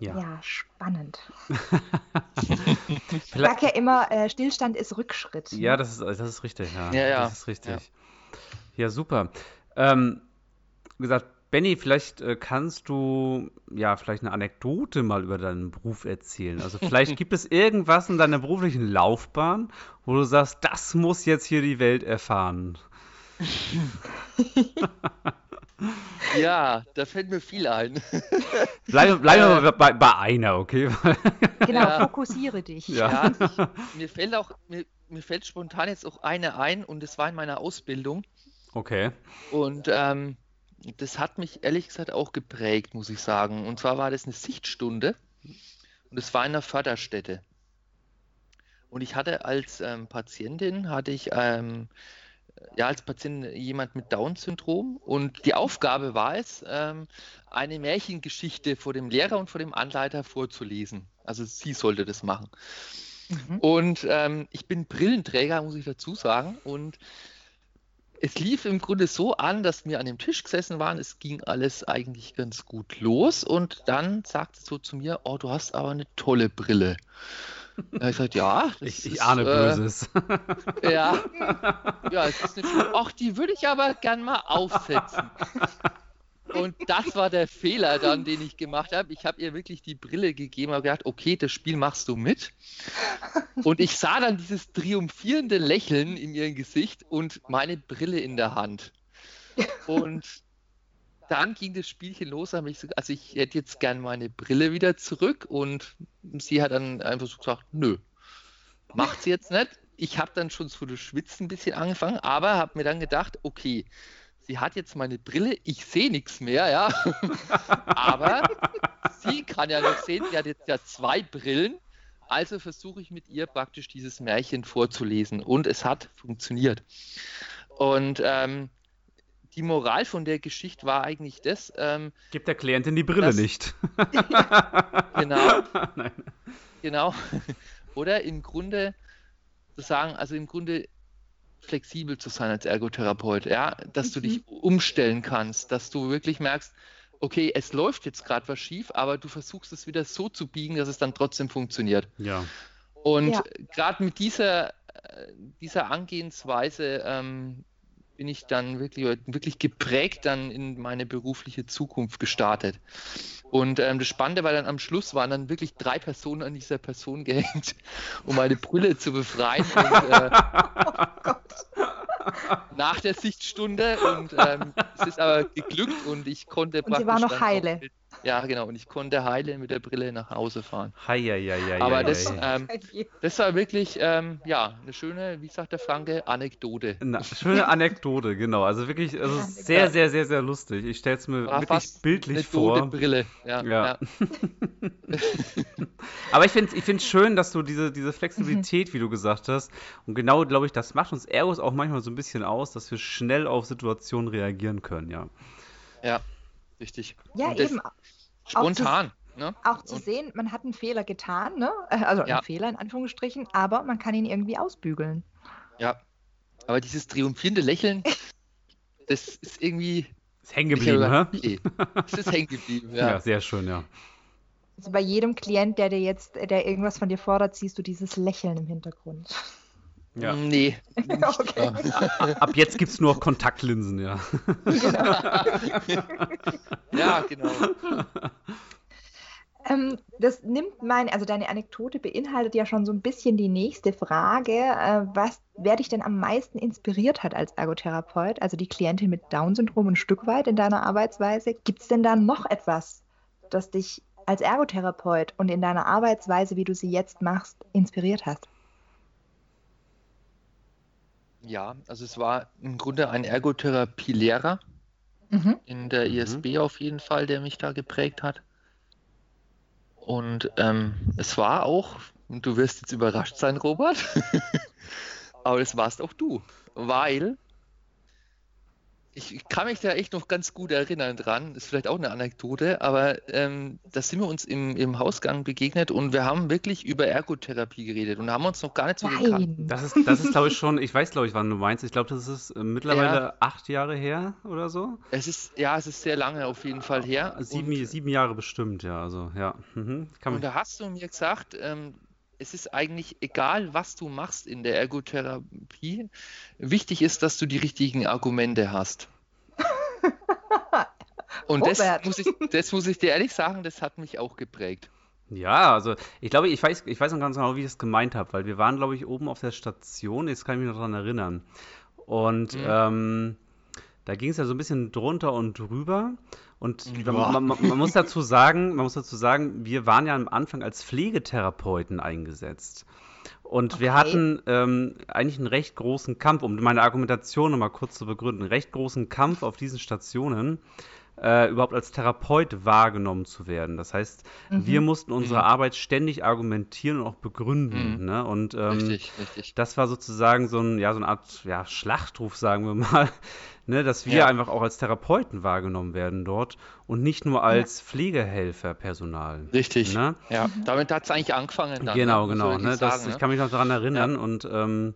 [0.00, 0.18] Ja.
[0.18, 0.38] ja.
[0.42, 1.20] spannend.
[3.12, 5.52] ich sage ja immer, äh, Stillstand ist Rückschritt.
[5.52, 5.58] Ne?
[5.58, 6.92] Ja, das ist, das ist richtig, ja.
[6.92, 7.20] Ja, ja.
[7.24, 7.92] Das ist richtig.
[8.76, 9.30] Ja, ja super.
[9.76, 10.22] Ähm,
[10.96, 16.04] wie gesagt, Benny, vielleicht äh, kannst du ja vielleicht eine Anekdote mal über deinen Beruf
[16.04, 16.60] erzählen.
[16.62, 19.72] Also vielleicht gibt es irgendwas in deiner beruflichen Laufbahn,
[20.04, 22.78] wo du sagst, das muss jetzt hier die Welt erfahren.
[26.38, 28.00] ja, da fällt mir viel ein.
[28.86, 30.90] Bleiben bleib äh, bei, bei, einer, okay?
[31.60, 32.00] genau, ja.
[32.00, 32.86] fokussiere dich.
[32.88, 37.02] Ja, ja ich, mir fällt auch, mir, mir fällt spontan jetzt auch eine ein und
[37.02, 38.24] es war in meiner Ausbildung.
[38.74, 39.10] Okay.
[39.50, 40.36] Und ähm,
[40.96, 43.66] das hat mich ehrlich gesagt auch geprägt, muss ich sagen.
[43.66, 45.14] Und zwar war das eine Sichtstunde
[46.10, 47.42] und es war in einer Förderstätte.
[48.88, 51.88] Und ich hatte als ähm, Patientin, hatte ich ähm,
[52.76, 57.06] ja als Patientin jemand mit Down-Syndrom und die Aufgabe war es, ähm,
[57.46, 61.06] eine Märchengeschichte vor dem Lehrer und vor dem Anleiter vorzulesen.
[61.24, 62.48] Also sie sollte das machen.
[63.28, 63.58] Mhm.
[63.58, 66.58] Und ähm, ich bin Brillenträger, muss ich dazu sagen.
[66.64, 66.98] Und
[68.20, 70.98] es lief im Grunde so an, dass wir an dem Tisch gesessen waren.
[70.98, 73.44] Es ging alles eigentlich ganz gut los.
[73.44, 76.96] Und dann sagte so zu mir: Oh, du hast aber eine tolle Brille.
[77.92, 78.70] Da habe ich gesagt, ja.
[78.80, 80.10] ich, ich ahne äh, Böses.
[80.82, 81.18] ja.
[82.10, 85.30] Ja, es ist eine Ach, die würde ich aber gern mal aufsetzen.
[86.54, 89.12] Und das war der Fehler dann, den ich gemacht habe.
[89.12, 92.52] Ich habe ihr wirklich die Brille gegeben und gedacht, okay, das Spiel machst du mit.
[93.64, 98.54] Und ich sah dann dieses triumphierende Lächeln in ihrem Gesicht und meine Brille in der
[98.54, 98.92] Hand.
[99.86, 100.24] Und
[101.28, 102.54] dann ging das Spielchen los.
[102.54, 105.94] Also ich hätte jetzt gern meine Brille wieder zurück und
[106.38, 107.98] sie hat dann einfach so gesagt, nö,
[108.94, 109.68] macht sie jetzt nicht.
[109.96, 113.84] Ich habe dann schon zu schwitzen ein bisschen angefangen, aber habe mir dann gedacht, okay,
[114.50, 116.88] sie hat jetzt meine Brille, ich sehe nichts mehr, ja.
[117.86, 118.42] Aber
[119.20, 121.78] sie kann ja noch sehen, sie hat jetzt ja zwei Brillen.
[122.28, 125.40] Also versuche ich mit ihr praktisch dieses Märchen vorzulesen.
[125.40, 126.82] Und es hat funktioniert.
[127.68, 128.70] Und ähm,
[129.54, 131.72] die Moral von der Geschichte war eigentlich das.
[131.76, 133.74] Ähm, Gibt der Klientin die Brille dass, nicht.
[135.14, 135.62] genau.
[135.94, 136.12] Nein.
[136.82, 137.14] Genau.
[137.94, 138.96] Oder im Grunde
[139.76, 140.88] zu sagen, also im Grunde
[141.60, 144.12] flexibel zu sein als Ergotherapeut, ja, dass mhm.
[144.12, 144.56] du dich mhm.
[144.56, 146.72] umstellen kannst, dass du wirklich merkst,
[147.20, 150.76] okay, es läuft jetzt gerade was schief, aber du versuchst es wieder so zu biegen,
[150.76, 152.08] dass es dann trotzdem funktioniert.
[152.18, 152.44] Ja.
[153.02, 153.42] Und ja.
[153.74, 154.72] gerade mit dieser, äh,
[155.60, 157.64] dieser Angehensweise ähm,
[158.20, 162.78] bin ich dann wirklich, wirklich geprägt dann in meine berufliche Zukunft gestartet.
[163.44, 166.76] Und ähm, das Spannende war dann am Schluss waren dann wirklich drei Personen an dieser
[166.76, 167.76] Person gehängt,
[168.26, 169.64] um meine Brille zu befreien.
[169.64, 170.30] Und, äh,
[172.19, 172.19] oh
[172.76, 177.20] nach der Sichtstunde und ähm, es ist aber geglückt und ich konnte und sie war
[177.20, 177.78] noch heile.
[177.80, 177.92] Mit,
[178.22, 180.92] ja, genau, und ich konnte heile mit der Brille nach Hause fahren.
[181.06, 182.68] Hei, hei, hei, aber das, ähm,
[183.22, 186.96] das war wirklich, ähm, ja, eine schöne, wie sagt der Franke, Anekdote.
[187.00, 188.64] Na, schöne Anekdote, genau.
[188.64, 190.84] Also wirklich, also sehr, sehr, sehr, sehr lustig.
[190.84, 192.90] Ich stelle es mir war wirklich bildlich eine vor.
[192.90, 193.62] Brille, ja.
[193.62, 193.86] ja.
[193.86, 193.98] ja.
[196.32, 198.92] aber ich finde es schön, dass du diese, diese Flexibilität, mhm.
[198.92, 199.70] wie du gesagt hast,
[200.06, 202.90] und genau, glaube ich, das macht uns Ergos auch manchmal so ein bisschen aus, dass
[202.90, 205.28] wir schnell auf Situationen reagieren können, ja.
[206.02, 206.20] Ja,
[206.80, 207.16] richtig.
[207.34, 207.80] Ja, eben.
[208.46, 209.06] Spontan.
[209.06, 209.54] Auch zu, ne?
[209.64, 211.70] auch zu sehen, man hat einen Fehler getan, ne?
[211.90, 212.36] Äh, also ja.
[212.36, 215.22] einen Fehler in Anführungsstrichen, aber man kann ihn irgendwie ausbügeln.
[215.78, 216.00] Ja.
[216.66, 218.02] Aber dieses triumphierende Lächeln,
[219.06, 220.06] das ist irgendwie.
[220.42, 221.58] Ist hängen geblieben, hä?
[222.06, 223.08] Es ist hängen geblieben, ja.
[223.10, 223.84] Ja, sehr schön, ja.
[224.78, 228.16] Also bei jedem Klient, der dir jetzt, der irgendwas von dir fordert, siehst du dieses
[228.16, 229.28] Lächeln im Hintergrund.
[230.14, 230.34] Ja.
[230.34, 230.76] Nee.
[230.96, 231.70] okay.
[232.40, 234.18] Ab jetzt gibt es nur noch Kontaktlinsen, ja.
[234.64, 235.12] Genau.
[236.92, 237.50] ja, genau.
[239.68, 243.92] Ähm, das nimmt mein, also deine Anekdote beinhaltet ja schon so ein bisschen die nächste
[243.92, 249.10] Frage, äh, was, wer dich denn am meisten inspiriert hat als Ergotherapeut, also die Klientin
[249.10, 251.54] mit Down-Syndrom ein Stück weit in deiner Arbeitsweise.
[251.64, 253.02] Gibt es denn da noch etwas,
[253.50, 258.48] das dich als Ergotherapeut und in deiner Arbeitsweise, wie du sie jetzt machst, inspiriert hast?
[261.42, 264.60] Ja, also es war im Grunde ein Ergotherapielehrer
[265.30, 265.60] Mhm.
[265.64, 266.16] in der Mhm.
[266.16, 268.42] ISB auf jeden Fall, der mich da geprägt hat.
[269.94, 271.96] Und ähm, es war auch,
[272.28, 273.96] und du wirst jetzt überrascht sein, Robert,
[275.44, 276.42] aber das warst auch du,
[276.74, 277.36] weil
[279.12, 282.80] ich, kann mich da echt noch ganz gut erinnern dran, ist vielleicht auch eine Anekdote,
[282.80, 287.06] aber ähm, da sind wir uns im, im Hausgang begegnet und wir haben wirklich über
[287.06, 289.48] Ergotherapie geredet und haben uns noch gar nicht so gekannt.
[289.58, 291.82] Das ist, das ist glaube ich, schon, ich weiß, glaube ich, wann du meinst.
[291.82, 294.98] Ich glaube, das ist äh, mittlerweile acht Jahre her oder so.
[295.10, 297.36] Es ist, ja, es ist sehr lange auf jeden Fall her.
[297.40, 299.02] Sieben, Und- sieben Jahre bestimmt, ja.
[299.02, 299.56] Also, ja.
[299.74, 300.08] Mhm.
[300.20, 301.94] Kann Und da hast du mir gesagt, ähm,
[302.40, 306.08] es ist eigentlich egal, was du machst in der Ergotherapie.
[306.58, 309.08] Wichtig ist, dass du die richtigen Argumente hast.
[311.46, 314.90] Und das muss, ich, das muss ich dir ehrlich sagen, das hat mich auch geprägt.
[315.28, 318.14] ja, also ich glaube, ich weiß, ich weiß noch ganz genau, wie ich das gemeint
[318.14, 320.76] habe, weil wir waren, glaube ich, oben auf der Station, jetzt kann ich mich noch
[320.76, 321.44] daran erinnern.
[322.06, 322.62] Und Mhm.
[322.64, 323.36] ähm,
[324.04, 326.14] da ging es ja so ein bisschen drunter und drüber.
[326.60, 330.28] Und man, man, man muss dazu sagen, man muss dazu sagen, wir waren ja am
[330.28, 332.84] Anfang als Pflegetherapeuten eingesetzt.
[333.42, 333.98] Und wir Okay.
[333.98, 338.50] hatten ähm, eigentlich einen recht großen Kampf, um meine Argumentation nochmal kurz zu begründen, einen
[338.52, 340.58] recht großen Kampf auf diesen Stationen,
[341.22, 343.76] äh, überhaupt als Therapeut wahrgenommen zu werden.
[343.76, 344.66] Das heißt, Mhm.
[344.66, 345.46] wir mussten unsere Mhm.
[345.46, 347.98] Arbeit ständig argumentieren und auch begründen.
[348.00, 348.04] Mhm.
[348.06, 348.24] Ne?
[348.24, 349.54] Und ähm, Richtig, richtig.
[349.54, 353.08] das war sozusagen so, ein, ja, so eine Art ja, Schlachtruf, sagen wir mal,
[353.66, 353.84] ne?
[353.84, 354.26] dass wir Ja.
[354.26, 356.56] einfach auch als Therapeuten wahrgenommen werden dort
[356.86, 359.48] und nicht nur als Pflegehelferpersonal.
[359.52, 359.94] Richtig.
[359.94, 360.14] Ne?
[360.28, 361.94] Ja, damit hat es eigentlich angefangen dann.
[361.96, 362.32] Genau, ne?
[362.32, 362.58] Genau.
[362.58, 362.76] Ne?
[362.76, 363.18] Das, sagen, ich ne?
[363.18, 364.94] kann mich noch daran erinnern und ähm,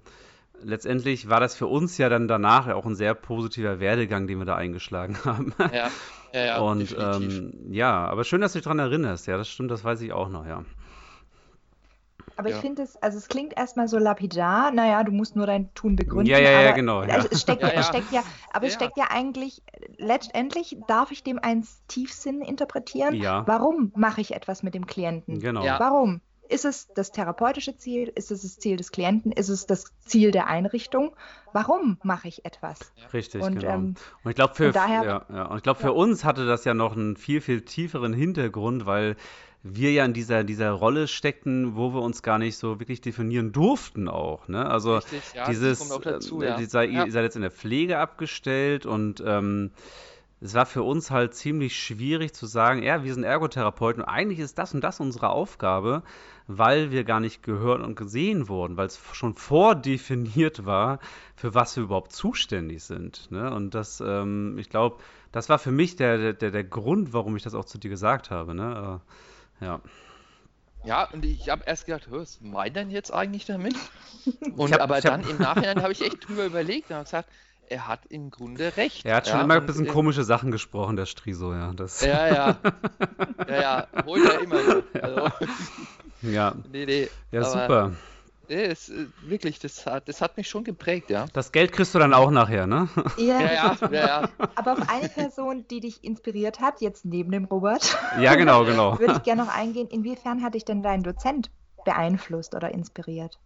[0.62, 4.44] letztendlich war das für uns ja dann danach auch ein sehr positiver Werdegang, den wir
[4.44, 5.54] da eingeschlagen haben.
[5.58, 5.90] Ja,
[6.32, 9.26] ja, ja, und ähm, ja, aber schön, dass du dich daran erinnerst.
[9.26, 10.64] Ja, das stimmt, das weiß ich auch noch, ja.
[12.36, 12.60] Aber ich Ja.
[12.60, 16.26] finde es, also es klingt erstmal so lapidar, naja, du musst nur dein Tun begründen.
[16.26, 17.14] Ja, ja, ja, aber, genau, ja.
[17.14, 19.62] Also es steckt ja, Ja, es steckt ja, aber es steckt ja eigentlich,
[19.98, 23.14] letztendlich darf ich dem einen Tiefsinn interpretieren.
[23.14, 23.44] Ja.
[23.46, 25.38] Warum mache ich etwas mit dem Klienten?
[25.38, 25.64] Genau.
[25.64, 25.78] Ja.
[25.78, 26.20] Warum?
[26.54, 28.12] Ist es das therapeutische Ziel?
[28.14, 29.32] Ist es das Ziel des Klienten?
[29.32, 31.16] Ist es das Ziel der Einrichtung?
[31.52, 32.78] Warum mache ich etwas?
[33.12, 33.72] Richtig, Und, genau.
[33.74, 35.44] ähm, und ich glaube, für, und daher- ja, ja.
[35.46, 35.92] Und ich glaube, für Ja.
[35.94, 39.16] uns hatte das ja noch einen viel, viel tieferen Hintergrund, weil
[39.64, 43.50] wir ja in dieser, dieser Rolle steckten, wo wir uns gar nicht so wirklich definieren
[43.50, 44.46] durften auch.
[44.46, 44.64] Ne?
[44.64, 46.58] Also Richtig, ja, das dieses, kommt auch dazu, äh, ja.
[46.60, 47.04] ihr seid, Ja.
[47.04, 49.72] ihr seid jetzt in der Pflege abgestellt und ähm,
[50.44, 54.38] es war für uns halt ziemlich schwierig zu sagen, ja, wir sind Ergotherapeuten und eigentlich
[54.40, 56.02] ist das und das unsere Aufgabe,
[56.46, 60.98] weil wir gar nicht gehört und gesehen wurden, weil es schon vordefiniert war,
[61.34, 63.30] für was wir überhaupt zuständig sind.
[63.30, 63.50] Ne?
[63.54, 64.98] Und das, ähm, ich glaube,
[65.32, 68.30] das war für mich der, der, der Grund, warum ich das auch zu dir gesagt
[68.30, 68.54] habe.
[68.54, 69.00] Ne?
[69.60, 69.80] Äh, ja.
[70.84, 73.74] Ja, und ich habe erst gedacht, "Hä, was meint denn jetzt eigentlich damit?
[74.56, 77.04] Und hab- aber ich hab- dann im Nachhinein habe ich echt drüber überlegt und habe
[77.04, 77.30] gesagt,
[77.68, 79.04] er hat im Grunde recht.
[79.04, 81.72] Er hat schon ja, immer ein bisschen äh, komische Sachen gesprochen, der Striso, ja.
[81.72, 82.56] Das, Ja, ja.
[83.48, 84.82] Ja, ja, holt er immer so.
[85.00, 85.28] Also,
[86.22, 86.54] ja.
[86.72, 87.08] nee, nee.
[87.30, 87.92] ja, aber, super.
[88.48, 91.26] Nee, es, äh, wirklich, das hat, das hat mich schon geprägt, ja.
[91.32, 92.88] Das Geld kriegst du dann auch nachher, ne?
[93.16, 94.28] Ja, Ja, ja, ja, ja.
[94.54, 98.98] aber auf eine Person, die dich inspiriert hat, jetzt neben dem Robert, Ja, genau, genau.
[98.98, 99.88] würde ich gerne noch eingehen.
[99.88, 101.50] Inwiefern hat dich denn dein Dozent
[101.84, 103.38] beeinflusst oder inspiriert?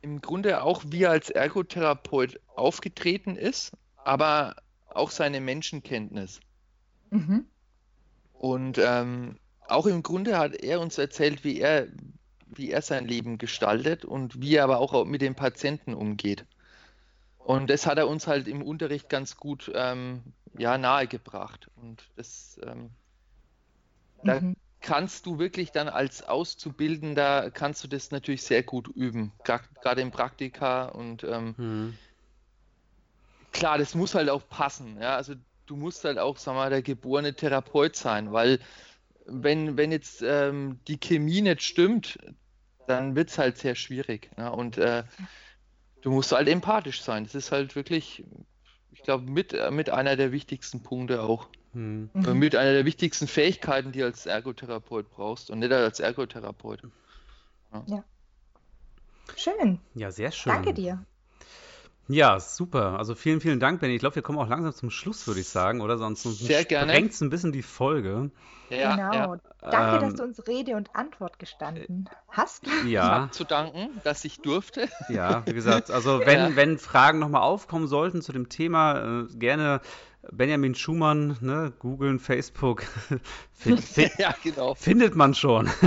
[0.00, 6.40] Im Grunde auch wie er als Ergotherapeut aufgetreten ist, aber auch seine Menschenkenntnis.
[7.10, 7.46] Mhm.
[8.32, 11.88] Und ähm, auch im Grunde hat er uns erzählt, wie er,
[12.46, 16.46] wie er sein Leben gestaltet und wie er aber auch mit den Patienten umgeht.
[17.38, 20.22] Und das hat er uns halt im Unterricht ganz gut ähm,
[20.56, 21.70] ja, nahegebracht.
[21.76, 22.90] Und das ähm,
[24.22, 24.56] da Mhm.
[24.88, 30.10] Kannst du wirklich dann als Auszubildender, kannst du das natürlich sehr gut üben, gerade im
[30.10, 30.86] Praktika.
[30.86, 31.94] Und ähm, Hm.
[33.52, 34.98] klar, das muss halt auch passen.
[34.98, 35.16] Ja?
[35.16, 35.34] Also
[35.66, 38.60] du musst halt auch, sag mal, der geborene Therapeut sein, weil
[39.26, 42.18] wenn, wenn jetzt ähm, die Chemie nicht stimmt,
[42.86, 44.30] dann wird es halt sehr schwierig.
[44.38, 44.50] Ne?
[44.50, 45.04] Und äh,
[46.00, 47.24] du musst halt empathisch sein.
[47.24, 48.24] Das ist halt wirklich,
[48.92, 51.50] ich glaube, mit, äh, mit einer der wichtigsten Punkte auch.
[51.74, 52.10] Hm.
[52.12, 52.38] Mhm.
[52.38, 56.82] Mit einer der wichtigsten Fähigkeiten, die du als Ergotherapeut brauchst und nicht als Ergotherapeut.
[59.36, 59.78] Schön.
[59.94, 60.52] Ja, sehr schön.
[60.52, 61.04] Danke dir.
[62.08, 62.98] Ja, super.
[62.98, 63.94] Also vielen, vielen Dank, Benny.
[63.94, 65.98] Ich glaube, wir kommen auch langsam zum Schluss, würde ich sagen, oder?
[65.98, 66.24] Sonst
[66.68, 66.92] gerne.
[66.92, 68.30] sprengt es ein bisschen die Folge.
[68.70, 69.12] Ja, genau.
[69.34, 69.40] ja.
[69.60, 72.64] Danke, Ähm, dass du uns Rede und Antwort gestanden hast.
[72.86, 74.88] Ja, zu danken, dass ich durfte.
[75.08, 76.56] ja, wie gesagt, also wenn, Ja.
[76.56, 79.80] wenn Fragen nochmal aufkommen sollten zu dem Thema, äh, gerne
[80.32, 82.82] Benjamin Schumann, ne, googeln, Facebook,
[83.52, 84.74] fin, fin, ja, genau.
[84.74, 85.68] findet man schon.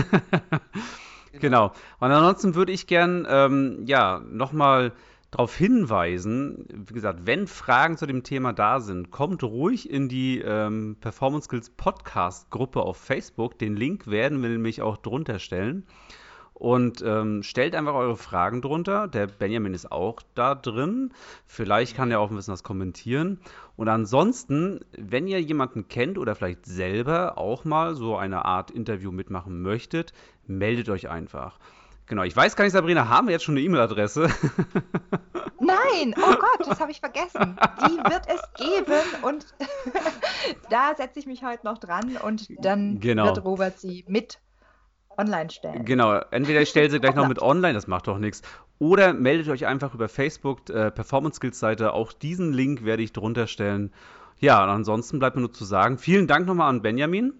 [1.39, 1.72] Genau.
[2.02, 4.92] Und ansonsten würde ich gern ähm, ja nochmal
[5.32, 10.39] darauf hinweisen, wie gesagt, wenn Fragen zu dem Thema da sind, kommt ruhig in die
[10.39, 13.58] ähm, Performance Skills Podcast Gruppe auf Facebook.
[13.58, 15.88] Den Link werden wir nämlich auch drunter stellen.
[16.62, 19.07] Und ähm, stellt einfach eure Fragen drunter.
[19.07, 21.12] Der Benjamin ist auch da drin.
[21.47, 23.39] Vielleicht kann er auch ein bisschen was kommentieren.
[23.78, 29.12] Und ansonsten, wenn ihr jemanden kennt oder vielleicht selber auch mal so eine Art Interview
[29.12, 30.14] mitmachen möchtet,
[30.45, 31.57] meldet euch einfach.
[32.05, 34.30] Genau, ich weiß gar nicht, Sabrina, haben wir jetzt schon eine E-Mail-Adresse?
[35.59, 37.57] Nein, oh Gott, das habe ich vergessen.
[37.88, 39.47] Die wird es geben und
[40.70, 43.26] da setze ich mich heute noch dran und dann genau.
[43.26, 44.38] wird Robert sie mit
[45.18, 45.86] online stellen.
[45.86, 48.41] Genau, entweder ich stelle sie gleich noch mit online, das macht doch nichts.
[48.80, 51.93] Oder meldet euch einfach über Facebook, äh, Performance Skills Seite.
[51.93, 53.93] Auch diesen Link werde ich drunter stellen.
[54.39, 57.34] Ja, und ansonsten bleibt mir nur zu sagen, vielen Dank nochmal an Benjamin.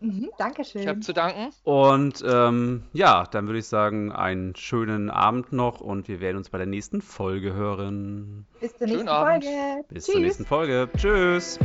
[0.00, 0.82] Mhm, Dankeschön.
[0.82, 1.50] Ich habe zu danken.
[1.62, 6.50] Und ähm, ja, dann würde ich sagen, einen schönen Abend noch und wir werden uns
[6.50, 8.44] bei der nächsten Folge hören.
[8.60, 9.84] Bis zur nächsten Folge.
[9.88, 10.12] Bis Tschüss.
[10.12, 10.88] zur nächsten Folge.
[10.96, 11.60] Tschüss.